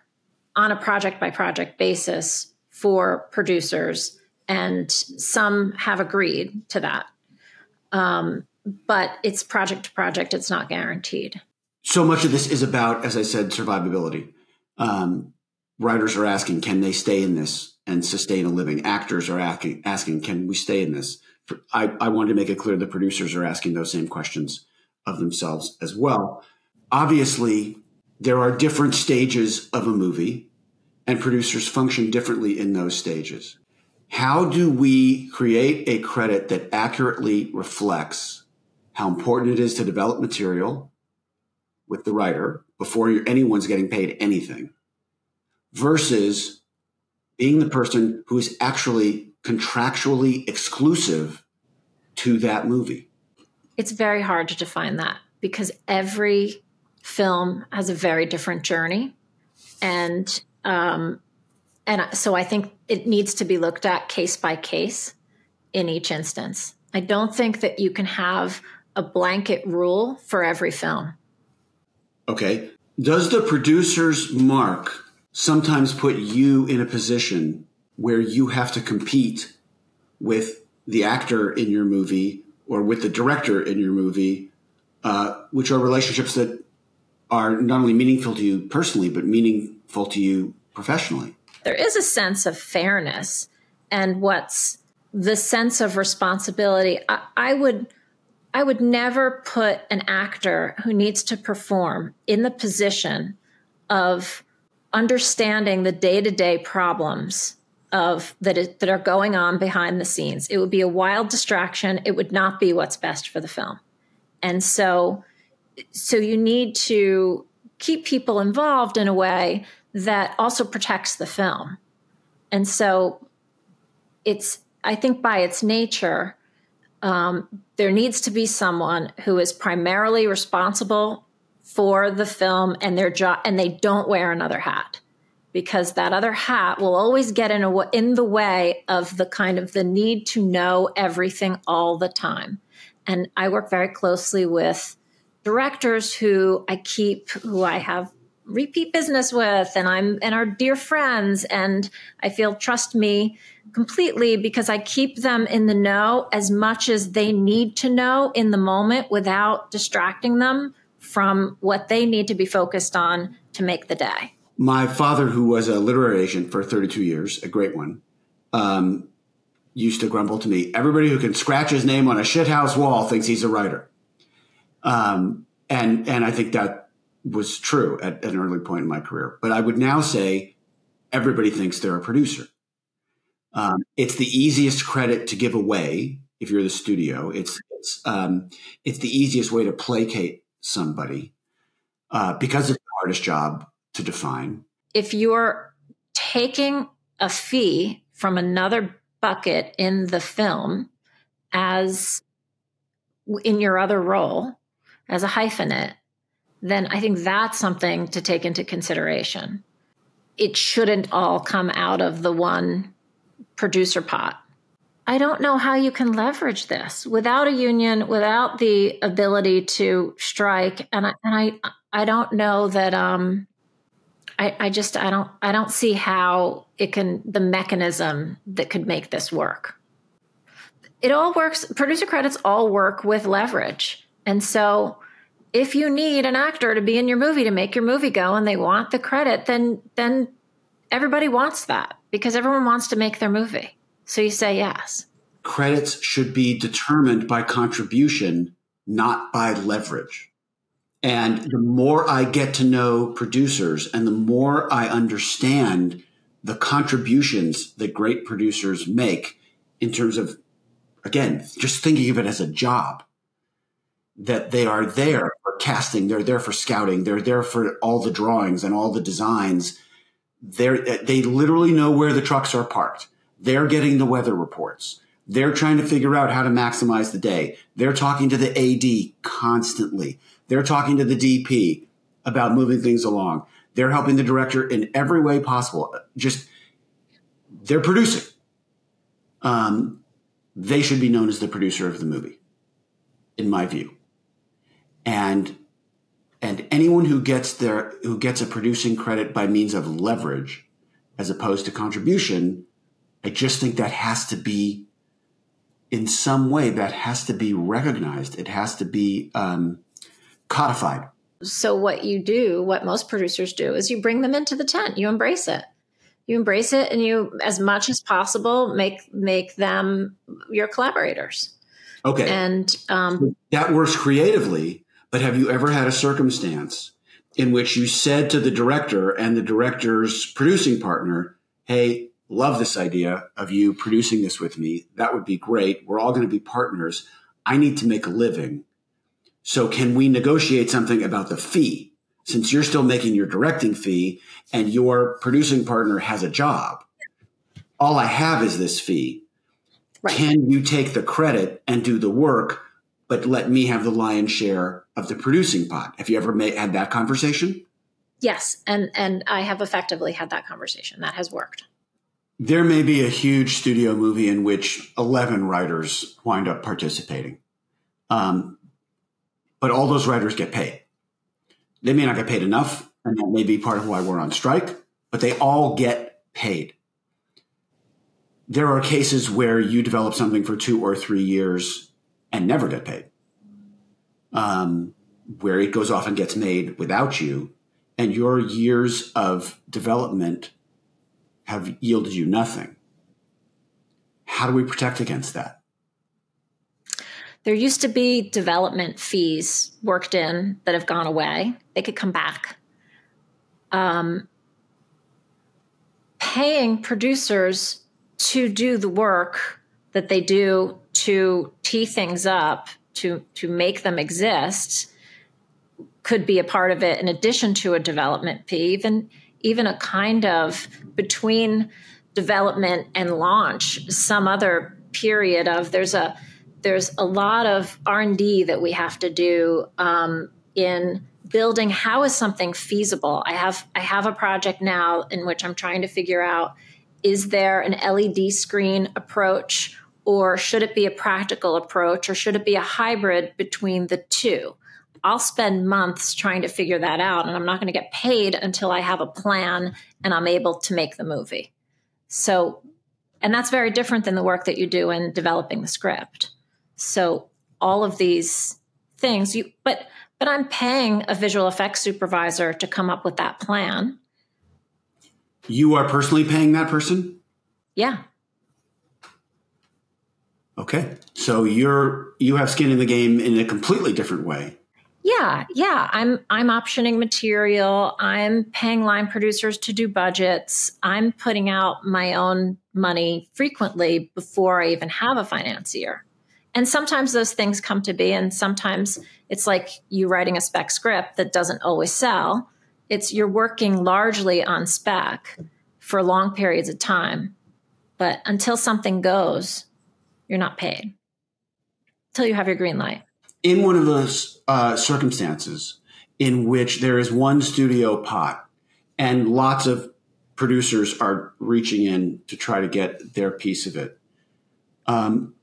[0.59, 4.19] on a project by project basis for producers?
[4.49, 7.07] And some have agreed to that.
[7.93, 8.47] Um,
[8.87, 11.41] but it's project to project, it's not guaranteed.
[11.83, 14.33] So much of this is about, as I said, survivability.
[14.77, 15.33] Um,
[15.79, 18.85] writers are asking, can they stay in this and sustain a living?
[18.85, 21.19] Actors are asking, asking can we stay in this?
[21.73, 24.67] I, I wanted to make it clear the producers are asking those same questions
[25.07, 26.45] of themselves as well.
[26.91, 27.79] Obviously,
[28.21, 30.48] there are different stages of a movie,
[31.09, 33.59] and producers function differently in those stages.
[34.11, 38.45] How do we create a credit that accurately reflects
[38.93, 40.93] how important it is to develop material
[41.89, 44.71] with the writer before anyone's getting paid anything
[45.73, 46.61] versus
[47.39, 51.43] being the person who is actually contractually exclusive
[52.17, 53.09] to that movie?
[53.79, 56.63] It's very hard to define that because every
[57.03, 59.15] film has a very different journey.
[59.81, 61.21] And um,
[61.87, 65.15] and so I think it needs to be looked at case by case
[65.73, 66.75] in each instance.
[66.93, 68.61] I don't think that you can have
[68.95, 71.15] a blanket rule for every film.
[72.29, 72.71] Okay.
[73.01, 79.57] Does the producer's mark sometimes put you in a position where you have to compete
[80.21, 84.51] with the actor in your movie or with the director in your movie,
[85.05, 86.63] uh, which are relationships that
[87.31, 91.35] are not only meaningful to you personally, but meaningful to you professionally?
[91.65, 93.49] there is a sense of fairness
[93.91, 94.79] and what's
[95.13, 96.99] the sense of responsibility.
[97.09, 97.93] I, I would
[98.55, 103.37] I would never put an actor who needs to perform in the position
[103.91, 104.43] of
[104.95, 107.57] understanding the day-to-day problems
[107.93, 110.49] of that is, that are going on behind the scenes.
[110.49, 112.01] It would be a wild distraction.
[112.07, 113.79] It would not be what's best for the film.
[114.43, 115.25] And so
[115.93, 117.45] so you need to
[117.79, 121.79] keep people involved in a way that also protects the film.
[122.53, 123.27] And so
[124.25, 126.37] it's, I think by its nature,
[127.03, 131.27] um, there needs to be someone who is primarily responsible
[131.63, 135.01] for the film and their job, and they don't wear another hat
[135.53, 139.59] because that other hat will always get in a, in the way of the kind
[139.59, 142.61] of the need to know everything all the time.
[143.07, 144.97] And I work very closely with
[145.45, 148.13] directors who I keep, who I have
[148.49, 151.89] repeat business with and I'm and are dear friends and
[152.21, 153.39] I feel trust me
[153.73, 158.33] completely because I keep them in the know as much as they need to know
[158.35, 163.63] in the moment without distracting them from what they need to be focused on to
[163.63, 164.35] make the day.
[164.57, 168.03] My father, who was a literary agent for 32 years, a great one,
[168.53, 169.09] um,
[169.75, 173.07] used to grumble to me, everybody who can scratch his name on a shithouse wall
[173.07, 173.89] thinks he's a writer.
[174.83, 176.88] Um, and, and I think that
[177.31, 179.39] was true at, at, an early point in my career.
[179.41, 180.57] But I would now say
[181.13, 182.45] everybody thinks they're a producer.
[183.53, 187.31] Um, it's the easiest credit to give away if you're the studio.
[187.31, 188.51] It's it's um,
[188.85, 191.33] it's the easiest way to placate somebody
[192.11, 194.65] uh, because it's the hardest job to define.
[194.95, 195.75] If you're
[196.15, 196.89] taking
[197.21, 200.91] a fee from another bucket in the film
[201.53, 202.23] as
[203.45, 204.59] in your other role
[205.09, 205.95] as a hyphenate
[206.63, 209.63] then I think that's something to take into consideration.
[210.37, 212.95] It shouldn't all come out of the one
[213.57, 214.41] producer pot.
[215.07, 220.15] I don't know how you can leverage this without a union, without the ability to
[220.19, 223.47] strike, and I, and I I don't know that um
[224.39, 228.87] I, I just I don't I don't see how it can the mechanism that could
[228.87, 229.77] make this work.
[231.01, 231.65] It all works.
[231.75, 234.99] Producer credits all work with leverage, and so
[235.53, 238.35] if you need an actor to be in your movie to make your movie go
[238.35, 240.29] and they want the credit, then then
[240.91, 243.77] everybody wants that because everyone wants to make their movie.
[244.05, 245.07] So you say yes.
[245.43, 248.57] Credits should be determined by contribution,
[248.87, 250.33] not by leverage.
[251.03, 256.03] And the more I get to know producers and the more I understand
[256.43, 259.39] the contributions that great producers make
[259.81, 260.39] in terms of,
[261.05, 263.05] again, just thinking of it as a job
[264.19, 268.11] that they are there for casting, they're there for scouting, they're there for all the
[268.11, 269.79] drawings and all the designs.
[270.43, 273.07] They're, they literally know where the trucks are parked.
[273.41, 275.01] They're getting the weather reports.
[275.27, 277.59] They're trying to figure out how to maximize the day.
[277.77, 280.19] They're talking to the AD constantly.
[280.49, 281.87] They're talking to the DP
[282.25, 283.47] about moving things along.
[283.75, 285.95] They're helping the director in every way possible.
[286.17, 286.49] Just
[287.63, 288.33] they're producing.
[289.43, 290.03] Um,
[290.57, 292.41] they should be known as the producer of the movie,
[293.37, 293.98] in my view.
[295.09, 295.57] And
[296.43, 300.69] and anyone who gets their who gets a producing credit by means of leverage,
[301.17, 302.67] as opposed to contribution,
[303.25, 304.85] I just think that has to be,
[305.91, 308.39] in some way, that has to be recognized.
[308.39, 309.79] It has to be um,
[310.49, 311.09] codified.
[311.43, 314.99] So what you do, what most producers do, is you bring them into the tent.
[314.99, 315.65] You embrace it.
[316.27, 320.19] You embrace it, and you, as much as possible, make make them
[320.51, 321.55] your collaborators.
[322.05, 324.85] Okay, and um, that works creatively.
[325.11, 326.93] But have you ever had a circumstance
[327.37, 332.77] in which you said to the director and the director's producing partner, "Hey, love this
[332.77, 334.87] idea of you producing this with me.
[334.97, 335.85] That would be great.
[335.87, 337.07] We're all going to be partners.
[337.47, 338.65] I need to make a living."
[339.43, 341.95] So can we negotiate something about the fee?
[342.25, 344.21] Since you're still making your directing fee
[344.53, 346.85] and your producing partner has a job,
[347.81, 349.25] all I have is this fee.
[350.03, 350.15] Right.
[350.15, 352.61] Can you take the credit and do the work,
[353.09, 355.95] but let me have the lion's share of the producing pot?
[355.99, 357.65] Have you ever made, had that conversation?
[358.21, 361.01] Yes, and and I have effectively had that conversation.
[361.01, 361.65] That has worked.
[362.39, 367.39] There may be a huge studio movie in which eleven writers wind up participating.
[368.11, 368.59] Um,
[369.61, 370.83] but all those writers get paid.
[371.83, 374.33] They may not get paid enough, and that may be part of why we're on
[374.33, 374.77] strike,
[375.11, 376.75] but they all get paid.
[378.49, 381.88] There are cases where you develop something for two or three years
[382.33, 383.07] and never get paid,
[384.33, 384.95] um,
[385.41, 387.53] where it goes off and gets made without you,
[387.97, 390.53] and your years of development
[391.45, 392.77] have yielded you nothing.
[394.27, 395.63] How do we protect against that?
[397.45, 401.55] There used to be development fees worked in that have gone away.
[401.75, 402.57] They could come back.
[403.73, 404.29] Um,
[406.19, 407.83] paying producers
[408.19, 409.61] to do the work
[409.93, 414.91] that they do to tee things up, to, to make them exist,
[416.03, 419.77] could be a part of it in addition to a development fee, even, even a
[419.77, 421.71] kind of between
[422.15, 426.17] development and launch, some other period of there's a
[426.63, 432.15] there's a lot of r&d that we have to do um, in building how is
[432.15, 433.23] something feasible.
[433.27, 436.55] I have i have a project now in which i'm trying to figure out
[437.03, 439.79] is there an led screen approach
[440.09, 443.99] or should it be a practical approach or should it be a hybrid between the
[444.09, 444.55] two
[445.05, 448.35] i'll spend months trying to figure that out and i'm not going to get paid
[448.35, 451.53] until i have a plan and i'm able to make the movie
[452.09, 452.63] so
[453.21, 456.31] and that's very different than the work that you do in developing the script
[456.77, 457.29] so
[457.61, 458.59] all of these
[458.97, 459.87] things you but
[460.19, 463.99] but I'm paying a visual effects supervisor to come up with that plan.
[465.47, 467.21] You are personally paying that person?
[467.75, 467.99] Yeah.
[470.59, 470.97] Okay.
[471.15, 474.57] So you're you have skin in the game in a completely different way.
[475.05, 475.89] Yeah, yeah.
[475.93, 477.97] I'm I'm optioning material.
[478.01, 480.73] I'm paying line producers to do budgets.
[480.83, 486.05] I'm putting out my own money frequently before I even have a financier.
[486.55, 490.71] And sometimes those things come to be, and sometimes it's like you writing a spec
[490.71, 492.51] script that doesn't always sell.
[492.89, 495.39] It's you're working largely on spec
[495.79, 497.37] for long periods of time,
[497.97, 499.67] but until something goes,
[500.29, 500.95] you're not paid
[502.13, 503.03] until you have your green light.
[503.43, 505.81] In one of those uh, circumstances
[506.19, 508.47] in which there is one studio pot
[508.99, 509.93] and lots of
[510.37, 513.99] producers are reaching in to try to get their piece of it.
[514.87, 515.35] Um,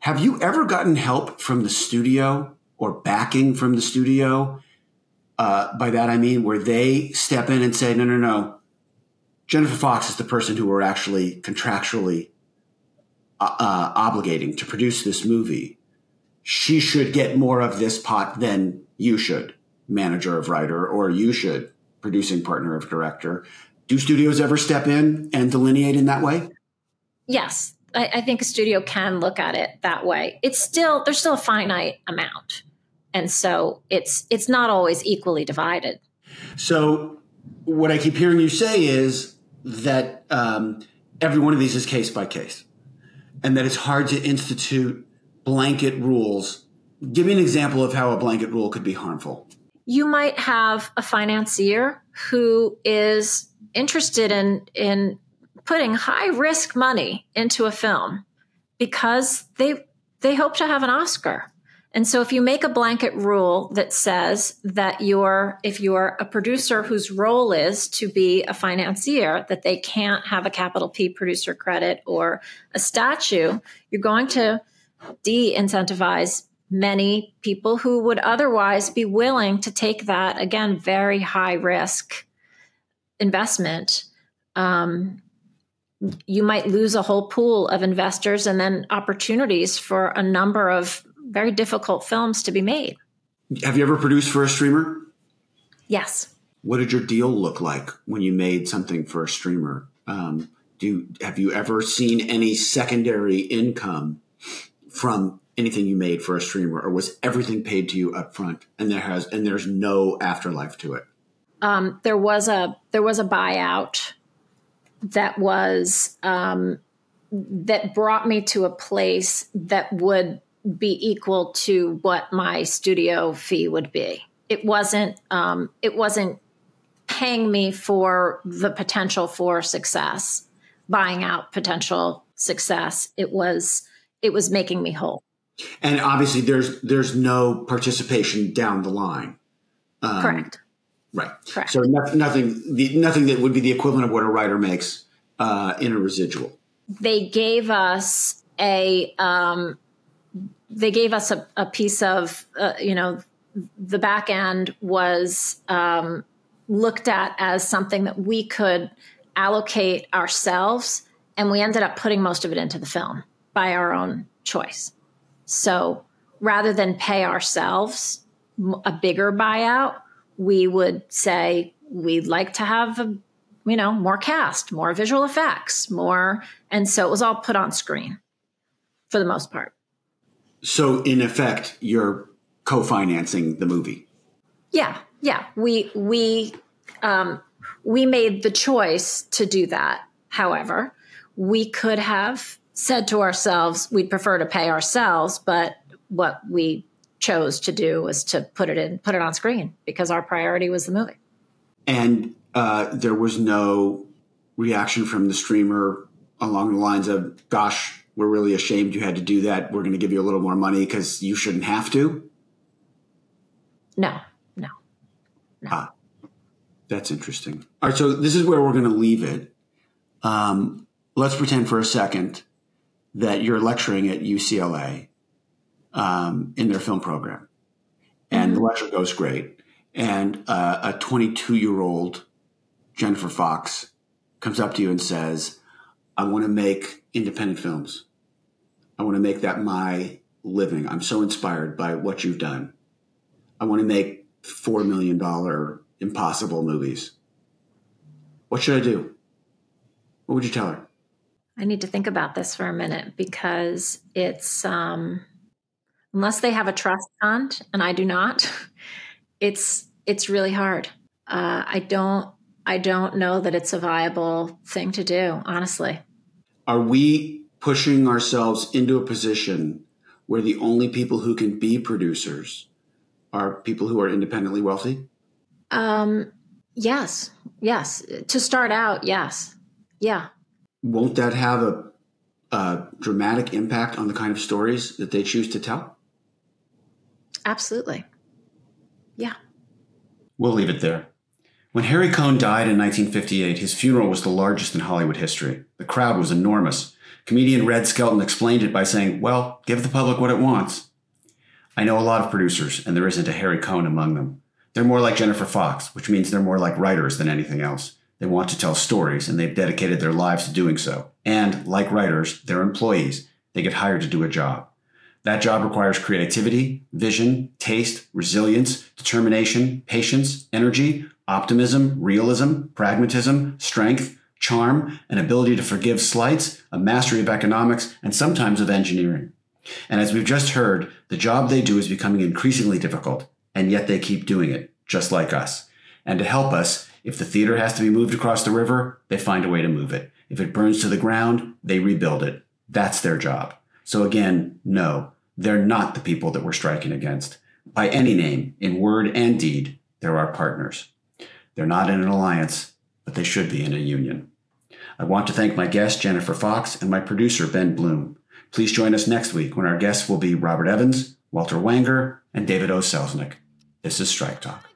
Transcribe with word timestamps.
have 0.00 0.20
you 0.20 0.40
ever 0.40 0.64
gotten 0.64 0.96
help 0.96 1.40
from 1.40 1.62
the 1.62 1.70
studio 1.70 2.54
or 2.76 2.92
backing 2.92 3.54
from 3.54 3.74
the 3.74 3.82
studio? 3.82 4.60
Uh, 5.38 5.76
by 5.78 5.90
that 5.90 6.10
I 6.10 6.16
mean 6.16 6.42
where 6.42 6.58
they 6.58 7.08
step 7.10 7.50
in 7.50 7.62
and 7.62 7.74
say, 7.74 7.94
no, 7.94 8.04
no, 8.04 8.16
no. 8.16 8.58
Jennifer 9.46 9.76
Fox 9.76 10.10
is 10.10 10.16
the 10.16 10.24
person 10.24 10.56
who 10.56 10.66
we're 10.66 10.82
actually 10.82 11.40
contractually 11.40 12.30
uh, 13.58 13.94
obligating 13.94 14.56
to 14.58 14.66
produce 14.66 15.04
this 15.04 15.24
movie. 15.24 15.78
She 16.42 16.80
should 16.80 17.12
get 17.12 17.38
more 17.38 17.60
of 17.60 17.78
this 17.78 17.98
pot 17.98 18.40
than 18.40 18.82
you 18.96 19.16
should, 19.16 19.54
manager 19.88 20.38
of 20.38 20.48
writer, 20.48 20.86
or 20.86 21.10
you 21.10 21.32
should, 21.32 21.72
producing 22.00 22.42
partner 22.42 22.76
of 22.76 22.88
director. 22.88 23.44
Do 23.88 23.98
studios 23.98 24.40
ever 24.40 24.56
step 24.56 24.86
in 24.86 25.30
and 25.32 25.50
delineate 25.50 25.96
in 25.96 26.06
that 26.06 26.22
way? 26.22 26.48
Yes, 27.26 27.74
I, 27.94 28.10
I 28.14 28.20
think 28.20 28.42
a 28.42 28.44
studio 28.44 28.80
can 28.80 29.20
look 29.20 29.38
at 29.38 29.54
it 29.54 29.70
that 29.82 30.04
way. 30.04 30.38
It's 30.42 30.58
still 30.58 31.04
there's 31.04 31.18
still 31.18 31.34
a 31.34 31.38
finite 31.38 32.00
amount, 32.06 32.62
and 33.12 33.30
so 33.30 33.82
it's 33.88 34.26
it's 34.30 34.48
not 34.48 34.70
always 34.70 35.04
equally 35.04 35.44
divided. 35.44 36.00
So 36.56 37.20
what 37.64 37.90
I 37.90 37.98
keep 37.98 38.16
hearing 38.16 38.40
you 38.40 38.48
say 38.48 38.84
is 38.84 39.36
that 39.64 40.24
um, 40.30 40.84
every 41.20 41.38
one 41.38 41.54
of 41.54 41.60
these 41.60 41.74
is 41.74 41.86
case 41.86 42.10
by 42.10 42.26
case, 42.26 42.64
and 43.44 43.56
that 43.56 43.64
it's 43.64 43.76
hard 43.76 44.08
to 44.08 44.20
institute 44.20 45.06
blanket 45.44 45.94
rules 46.00 46.64
Give 47.12 47.26
me 47.26 47.32
an 47.32 47.38
example 47.38 47.82
of 47.82 47.92
how 47.92 48.12
a 48.12 48.16
blanket 48.16 48.50
rule 48.50 48.70
could 48.70 48.84
be 48.84 48.92
harmful. 48.92 49.46
You 49.86 50.06
might 50.06 50.38
have 50.38 50.90
a 50.96 51.02
financier 51.02 52.02
who 52.30 52.78
is 52.84 53.48
interested 53.74 54.32
in 54.32 54.66
in 54.74 55.18
putting 55.64 55.94
high 55.94 56.28
risk 56.28 56.76
money 56.76 57.26
into 57.34 57.66
a 57.66 57.70
film 57.70 58.24
because 58.78 59.44
they 59.56 59.84
they 60.20 60.34
hope 60.34 60.56
to 60.56 60.66
have 60.66 60.82
an 60.82 60.90
Oscar. 60.90 61.50
And 61.94 62.08
so 62.08 62.20
if 62.20 62.32
you 62.32 62.42
make 62.42 62.64
a 62.64 62.68
blanket 62.68 63.14
rule 63.14 63.68
that 63.74 63.92
says 63.92 64.56
that 64.64 65.00
you're 65.00 65.60
if 65.62 65.80
you're 65.80 66.16
a 66.18 66.24
producer 66.24 66.82
whose 66.82 67.08
role 67.08 67.52
is 67.52 67.88
to 67.90 68.08
be 68.08 68.42
a 68.42 68.52
financier 68.52 69.46
that 69.48 69.62
they 69.62 69.76
can't 69.76 70.26
have 70.26 70.44
a 70.44 70.50
capital 70.50 70.88
P 70.88 71.08
producer 71.08 71.54
credit 71.54 72.02
or 72.04 72.42
a 72.74 72.80
statue, 72.80 73.60
you're 73.90 74.02
going 74.02 74.26
to 74.28 74.60
de-incentivize 75.22 76.46
many 76.68 77.34
people 77.42 77.76
who 77.76 78.02
would 78.02 78.18
otherwise 78.18 78.90
be 78.90 79.04
willing 79.04 79.60
to 79.60 79.70
take 79.70 80.06
that 80.06 80.40
again 80.40 80.76
very 80.76 81.20
high 81.20 81.52
risk 81.52 82.26
investment. 83.20 84.04
Um, 84.56 85.22
you 86.26 86.42
might 86.42 86.66
lose 86.66 86.96
a 86.96 87.02
whole 87.02 87.28
pool 87.28 87.68
of 87.68 87.84
investors 87.84 88.48
and 88.48 88.58
then 88.58 88.86
opportunities 88.90 89.78
for 89.78 90.08
a 90.08 90.22
number 90.22 90.68
of 90.68 91.04
very 91.28 91.50
difficult 91.50 92.04
films 92.04 92.42
to 92.44 92.52
be 92.52 92.62
made. 92.62 92.96
Have 93.62 93.76
you 93.76 93.82
ever 93.82 93.96
produced 93.96 94.30
for 94.30 94.42
a 94.42 94.48
streamer? 94.48 94.98
Yes. 95.86 96.34
What 96.62 96.78
did 96.78 96.92
your 96.92 97.02
deal 97.02 97.28
look 97.28 97.60
like 97.60 97.90
when 98.06 98.22
you 98.22 98.32
made 98.32 98.68
something 98.68 99.04
for 99.04 99.22
a 99.22 99.28
streamer? 99.28 99.86
Um, 100.06 100.50
do 100.78 101.08
have 101.20 101.38
you 101.38 101.52
ever 101.52 101.82
seen 101.82 102.28
any 102.28 102.54
secondary 102.54 103.38
income 103.38 104.20
from 104.90 105.40
anything 105.56 105.86
you 105.86 105.96
made 105.96 106.22
for 106.22 106.36
a 106.36 106.40
streamer, 106.40 106.80
or 106.80 106.90
was 106.90 107.18
everything 107.22 107.62
paid 107.62 107.88
to 107.90 107.98
you 107.98 108.14
up 108.14 108.34
front 108.34 108.66
and 108.78 108.90
there 108.90 109.00
has 109.00 109.26
and 109.26 109.46
there's 109.46 109.66
no 109.66 110.18
afterlife 110.20 110.76
to 110.78 110.94
it? 110.94 111.04
Um, 111.62 112.00
there 112.02 112.16
was 112.16 112.48
a 112.48 112.76
there 112.90 113.02
was 113.02 113.18
a 113.18 113.24
buyout 113.24 114.12
that 115.02 115.38
was 115.38 116.16
um, 116.22 116.80
that 117.30 117.94
brought 117.94 118.26
me 118.26 118.42
to 118.42 118.64
a 118.64 118.70
place 118.70 119.48
that 119.54 119.92
would 119.92 120.40
be 120.78 120.98
equal 121.00 121.52
to 121.52 121.98
what 122.02 122.32
my 122.32 122.62
studio 122.62 123.32
fee 123.32 123.68
would 123.68 123.92
be. 123.92 124.22
It 124.48 124.64
wasn't 124.64 125.20
um, 125.30 125.70
it 125.82 125.96
wasn't 125.96 126.40
paying 127.06 127.50
me 127.50 127.70
for 127.70 128.40
the 128.44 128.70
potential 128.70 129.26
for 129.26 129.62
success, 129.62 130.46
buying 130.88 131.22
out 131.22 131.52
potential 131.52 132.24
success. 132.34 133.08
It 133.16 133.30
was 133.32 133.88
it 134.22 134.32
was 134.32 134.50
making 134.50 134.82
me 134.82 134.92
whole. 134.92 135.22
And 135.82 136.00
obviously, 136.00 136.40
there's 136.40 136.80
there's 136.82 137.14
no 137.14 137.64
participation 137.68 138.52
down 138.52 138.82
the 138.82 138.90
line. 138.90 139.38
Um, 140.02 140.22
Correct. 140.22 140.58
Right. 141.14 141.30
Correct. 141.48 141.70
So 141.70 141.80
nothing, 141.82 142.74
the, 142.74 142.96
nothing 142.96 143.26
that 143.26 143.38
would 143.38 143.54
be 143.54 143.60
the 143.60 143.70
equivalent 143.70 144.04
of 144.04 144.10
what 144.10 144.24
a 144.24 144.26
writer 144.26 144.58
makes 144.58 145.04
uh, 145.38 145.74
in 145.80 145.92
a 145.92 145.98
residual. 145.98 146.58
They 146.88 147.28
gave 147.28 147.70
us 147.70 148.42
a, 148.58 149.14
um, 149.18 149.78
they 150.70 150.90
gave 150.90 151.12
us 151.12 151.30
a, 151.30 151.46
a 151.56 151.66
piece 151.66 152.02
of, 152.02 152.46
uh, 152.58 152.74
you 152.80 152.94
know, 152.94 153.20
the 153.78 153.98
back 153.98 154.30
end 154.30 154.74
was 154.80 155.60
um, 155.68 156.24
looked 156.68 157.08
at 157.08 157.36
as 157.38 157.66
something 157.66 158.04
that 158.04 158.18
we 158.18 158.44
could 158.44 158.90
allocate 159.36 160.06
ourselves, 160.12 161.02
and 161.36 161.50
we 161.50 161.60
ended 161.60 161.82
up 161.82 161.96
putting 161.96 162.20
most 162.20 162.44
of 162.44 162.52
it 162.52 162.58
into 162.58 162.78
the 162.78 162.86
film 162.86 163.22
by 163.52 163.72
our 163.74 163.92
own 163.92 164.26
choice. 164.42 164.92
So 165.44 166.04
rather 166.40 166.72
than 166.72 166.94
pay 166.94 167.24
ourselves 167.24 168.20
a 168.84 168.92
bigger 168.92 169.32
buyout, 169.32 169.96
we 170.36 170.66
would 170.66 171.02
say 171.12 171.74
we'd 171.90 172.26
like 172.26 172.54
to 172.54 172.64
have 172.64 172.98
a, 172.98 173.16
you 173.66 173.76
know 173.76 173.92
more 173.92 174.18
cast 174.18 174.72
more 174.72 174.92
visual 174.92 175.24
effects 175.24 175.90
more 175.90 176.42
and 176.70 176.88
so 176.88 177.06
it 177.06 177.10
was 177.10 177.22
all 177.22 177.36
put 177.36 177.56
on 177.56 177.72
screen 177.72 178.18
for 179.10 179.18
the 179.18 179.24
most 179.24 179.50
part 179.50 179.72
so 180.64 181.02
in 181.02 181.22
effect 181.22 181.78
you're 181.80 182.28
co-financing 182.64 183.58
the 183.58 183.66
movie. 183.66 184.06
Yeah 184.72 184.98
yeah. 185.24 185.46
We 185.56 185.90
we 185.94 186.54
um, 187.02 187.40
we 187.82 188.04
made 188.04 188.42
the 188.42 188.50
choice 188.50 189.22
to 189.22 189.46
do 189.46 189.66
that. 189.68 190.02
However 190.28 190.94
we 191.36 191.68
could 191.70 191.98
have 191.98 192.58
said 192.74 193.08
to 193.08 193.20
ourselves 193.20 193.88
we'd 193.90 194.10
prefer 194.10 194.38
to 194.38 194.46
pay 194.46 194.68
ourselves 194.68 195.38
but 195.38 195.76
what 196.08 196.40
we 196.48 196.86
chose 197.18 197.58
to 197.60 197.72
do 197.72 198.02
was 198.02 198.22
to 198.24 198.42
put 198.42 198.68
it 198.68 198.78
in, 198.78 198.98
put 198.98 199.14
it 199.14 199.22
on 199.22 199.32
screen 199.32 199.74
because 199.84 200.10
our 200.10 200.22
priority 200.22 200.68
was 200.68 200.86
the 200.86 200.92
movie. 200.92 201.16
And 201.86 202.34
uh, 202.54 202.94
there 202.94 203.14
was 203.14 203.38
no 203.38 204.06
reaction 204.56 205.06
from 205.06 205.26
the 205.28 205.34
streamer 205.34 206.06
along 206.40 206.72
the 206.72 206.78
lines 206.78 207.08
of, 207.08 207.48
"Gosh, 207.48 208.03
we're 208.16 208.28
really 208.28 208.54
ashamed 208.54 208.94
you 208.94 209.00
had 209.00 209.16
to 209.16 209.22
do 209.22 209.42
that. 209.42 209.72
We're 209.72 209.82
going 209.82 209.92
to 209.92 209.98
give 209.98 210.12
you 210.12 210.20
a 210.20 210.22
little 210.24 210.40
more 210.40 210.56
money 210.56 210.80
because 210.80 211.22
you 211.22 211.34
shouldn't 211.34 211.64
have 211.64 211.90
to." 211.92 212.30
No, 213.96 214.18
no, 214.56 214.68
no. 215.62 215.70
Ah, 215.70 215.92
that's 216.88 217.10
interesting. 217.10 217.64
All 217.82 217.90
right, 217.90 217.98
so 217.98 218.12
this 218.12 218.34
is 218.34 218.44
where 218.44 218.60
we're 218.60 218.72
going 218.72 218.84
to 218.84 218.90
leave 218.90 219.22
it. 219.22 219.54
Um, 220.22 220.86
let's 221.16 221.36
pretend 221.36 221.68
for 221.68 221.78
a 221.78 221.84
second 221.84 222.42
that 223.14 223.42
you're 223.42 223.60
lecturing 223.60 224.08
at 224.08 224.20
UCLA 224.20 225.08
um, 225.92 226.54
in 226.56 226.68
their 226.68 226.80
film 226.80 227.00
program. 227.00 227.48
And 228.30 228.52
mm-hmm. 228.52 228.54
the 228.54 228.60
lecture 228.60 228.90
goes 228.90 229.12
great. 229.12 229.60
And 229.94 230.42
uh, 230.48 230.80
a 230.94 230.98
22 230.98 231.54
year 231.54 231.80
old 231.80 232.24
Jennifer 232.94 233.28
Fox 233.28 233.92
comes 234.40 234.58
up 234.58 234.74
to 234.74 234.82
you 234.82 234.90
and 234.90 235.00
says, 235.00 235.60
I 236.16 236.24
want 236.24 236.44
to 236.44 236.48
make 236.48 237.02
independent 237.12 237.58
films. 237.58 238.04
I 238.98 239.02
want 239.02 239.16
to 239.16 239.20
make 239.20 239.40
that 239.40 239.62
my 239.62 240.20
living. 240.42 240.88
I'm 240.88 241.02
so 241.02 241.22
inspired 241.22 241.76
by 241.76 241.94
what 241.94 242.22
you've 242.22 242.38
done. 242.38 242.74
I 243.60 243.64
want 243.64 243.80
to 243.80 243.86
make 243.86 244.26
$4 244.42 244.86
million 244.86 245.20
impossible 246.00 246.62
movies. 246.62 247.12
What 248.48 248.62
should 248.62 248.80
I 248.80 248.84
do? 248.84 249.14
What 250.26 250.36
would 250.36 250.44
you 250.44 250.50
tell 250.50 250.68
her? 250.68 250.86
I 251.58 251.64
need 251.64 251.80
to 251.82 251.86
think 251.86 252.06
about 252.06 252.34
this 252.34 252.54
for 252.54 252.66
a 252.66 252.72
minute 252.72 253.16
because 253.16 254.00
it's 254.14 254.64
um, 254.64 255.24
unless 256.12 256.40
they 256.40 256.50
have 256.50 256.68
a 256.68 256.72
trust 256.72 257.08
fund, 257.20 257.60
and 257.72 257.82
I 257.82 257.92
do 257.92 258.04
not, 258.04 258.50
it's 259.40 259.86
it's 260.06 260.28
really 260.28 260.52
hard. 260.52 260.88
Uh, 261.26 261.64
I 261.66 261.78
don't 261.78 262.33
I 262.66 262.78
don't 262.78 263.16
know 263.16 263.40
that 263.40 263.54
it's 263.54 263.72
a 263.72 263.78
viable 263.78 264.58
thing 264.66 264.92
to 264.92 265.04
do, 265.04 265.42
honestly. 265.44 266.00
Are 266.66 266.80
we 266.80 267.44
pushing 267.60 268.08
ourselves 268.08 268.74
into 268.74 268.96
a 268.96 269.04
position 269.04 269.84
where 270.26 270.40
the 270.40 270.56
only 270.56 270.88
people 270.88 271.20
who 271.20 271.34
can 271.34 271.58
be 271.58 271.78
producers 271.78 272.68
are 273.32 273.56
people 273.56 273.88
who 273.88 274.00
are 274.00 274.08
independently 274.08 274.62
wealthy? 274.62 275.08
Um, 275.70 276.32
yes, 276.74 277.30
yes. 277.60 278.02
To 278.28 278.40
start 278.40 278.70
out, 278.70 279.04
yes, 279.04 279.56
yeah. 280.00 280.28
Won't 280.82 281.16
that 281.16 281.34
have 281.34 281.62
a, 281.62 281.84
a 282.52 282.88
dramatic 283.00 283.52
impact 283.52 283.98
on 283.98 284.08
the 284.08 284.14
kind 284.14 284.30
of 284.30 284.38
stories 284.38 284.96
that 284.98 285.10
they 285.10 285.22
choose 285.22 285.48
to 285.50 285.60
tell? 285.60 285.98
Absolutely. 287.44 288.04
Yeah. 289.16 289.34
We'll 290.38 290.52
leave 290.52 290.70
it 290.70 290.80
there. 290.80 291.08
When 291.74 291.82
Harry 291.82 292.08
Cohn 292.08 292.38
died 292.38 292.68
in 292.68 292.78
1958, 292.78 293.58
his 293.58 293.74
funeral 293.74 294.06
was 294.06 294.22
the 294.22 294.28
largest 294.28 294.76
in 294.76 294.82
Hollywood 294.82 295.16
history. 295.16 295.64
The 295.76 295.84
crowd 295.84 296.16
was 296.16 296.30
enormous. 296.30 296.94
Comedian 297.26 297.66
Red 297.66 297.88
Skelton 297.88 298.20
explained 298.20 298.62
it 298.62 298.72
by 298.72 298.84
saying, 298.84 299.20
Well, 299.20 299.60
give 299.66 299.82
the 299.82 299.88
public 299.88 300.20
what 300.20 300.30
it 300.30 300.38
wants. 300.38 300.90
I 301.76 301.82
know 301.82 301.98
a 301.98 302.00
lot 302.00 302.20
of 302.20 302.30
producers, 302.30 302.86
and 302.86 302.96
there 302.96 303.08
isn't 303.08 303.26
a 303.26 303.32
Harry 303.32 303.58
Cohn 303.58 303.86
among 303.86 304.14
them. 304.14 304.40
They're 304.72 304.84
more 304.84 305.00
like 305.00 305.16
Jennifer 305.16 305.44
Fox, 305.44 305.92
which 305.96 306.08
means 306.08 306.30
they're 306.30 306.38
more 306.38 306.60
like 306.60 306.78
writers 306.78 307.18
than 307.18 307.28
anything 307.28 307.60
else. 307.60 307.96
They 308.20 308.26
want 308.26 308.50
to 308.50 308.58
tell 308.58 308.76
stories, 308.76 309.28
and 309.28 309.36
they've 309.36 309.52
dedicated 309.52 309.98
their 309.98 310.12
lives 310.12 310.44
to 310.44 310.52
doing 310.52 310.78
so. 310.78 311.10
And, 311.24 311.66
like 311.66 311.90
writers, 311.90 312.40
they're 312.42 312.62
employees. 312.62 313.28
They 313.52 313.62
get 313.62 313.72
hired 313.72 314.02
to 314.02 314.06
do 314.06 314.22
a 314.22 314.28
job. 314.28 314.68
That 315.24 315.42
job 315.42 315.64
requires 315.64 315.98
creativity, 315.98 316.84
vision, 316.92 317.50
taste, 317.58 318.06
resilience, 318.12 318.88
determination, 318.90 319.82
patience, 319.86 320.46
energy, 320.52 321.06
optimism, 321.26 321.96
realism, 322.00 322.62
pragmatism, 322.74 323.58
strength, 323.58 324.18
charm, 324.38 325.00
an 325.08 325.18
ability 325.18 325.56
to 325.56 325.62
forgive 325.62 326.00
slights, 326.00 326.62
a 326.70 326.78
mastery 326.78 327.20
of 327.20 327.28
economics, 327.28 327.96
and 328.02 328.14
sometimes 328.14 328.60
of 328.60 328.68
engineering. 328.68 329.32
And 329.88 330.00
as 330.00 330.12
we've 330.12 330.24
just 330.24 330.50
heard, 330.50 330.92
the 331.08 331.16
job 331.16 331.48
they 331.48 331.62
do 331.62 331.78
is 331.78 331.88
becoming 331.88 332.20
increasingly 332.20 332.78
difficult, 332.78 333.26
and 333.54 333.70
yet 333.70 333.86
they 333.86 333.98
keep 333.98 334.26
doing 334.26 334.50
it, 334.50 334.72
just 334.86 335.10
like 335.10 335.32
us. 335.32 335.70
And 336.04 336.18
to 336.18 336.24
help 336.24 336.52
us, 336.52 336.90
if 337.02 337.18
the 337.18 337.24
theater 337.24 337.56
has 337.56 337.72
to 337.74 337.82
be 337.82 337.88
moved 337.88 338.12
across 338.12 338.44
the 338.44 338.50
river, 338.50 339.00
they 339.08 339.16
find 339.16 339.44
a 339.44 339.48
way 339.48 339.62
to 339.62 339.68
move 339.68 339.92
it. 339.92 340.10
If 340.28 340.40
it 340.40 340.52
burns 340.52 340.80
to 340.82 340.88
the 340.88 340.96
ground, 340.98 341.54
they 341.62 341.78
rebuild 341.78 342.22
it. 342.22 342.44
That's 342.68 343.00
their 343.00 343.16
job. 343.16 343.54
So 343.84 344.02
again, 344.02 344.60
no, 344.64 345.12
They're 345.36 345.64
not 345.64 345.94
the 345.94 346.00
people 346.00 346.30
that 346.32 346.44
we're 346.44 346.52
striking 346.52 346.92
against. 346.92 347.38
By 347.66 347.88
any 347.88 348.14
name, 348.14 348.54
in 348.60 348.78
word 348.78 349.16
and 349.16 349.38
deed, 349.38 349.78
they're 350.00 350.18
our 350.18 350.32
partners. 350.32 350.92
They're 351.54 351.66
not 351.66 351.90
in 351.90 352.00
an 352.02 352.08
alliance, 352.08 352.72
but 353.04 353.14
they 353.14 353.24
should 353.24 353.50
be 353.50 353.64
in 353.64 353.74
a 353.74 353.78
union. 353.78 354.30
I 354.98 355.04
want 355.04 355.26
to 355.26 355.32
thank 355.32 355.56
my 355.56 355.66
guest, 355.66 356.00
Jennifer 356.00 356.34
Fox, 356.34 356.80
and 356.80 356.90
my 356.90 357.00
producer, 357.00 357.46
Ben 357.46 357.74
Bloom. 357.74 358.16
Please 358.50 358.72
join 358.72 358.94
us 358.94 359.08
next 359.08 359.34
week 359.34 359.56
when 359.56 359.66
our 359.66 359.78
guests 359.78 360.08
will 360.08 360.18
be 360.18 360.34
Robert 360.34 360.68
Evans, 360.68 361.16
Walter 361.32 361.56
Wanger, 361.56 362.18
and 362.32 362.46
David 362.46 362.70
O. 362.70 362.78
Selznick. 362.78 363.34
This 363.82 363.98
is 364.00 364.08
Strike 364.08 364.40
Talk. 364.40 364.73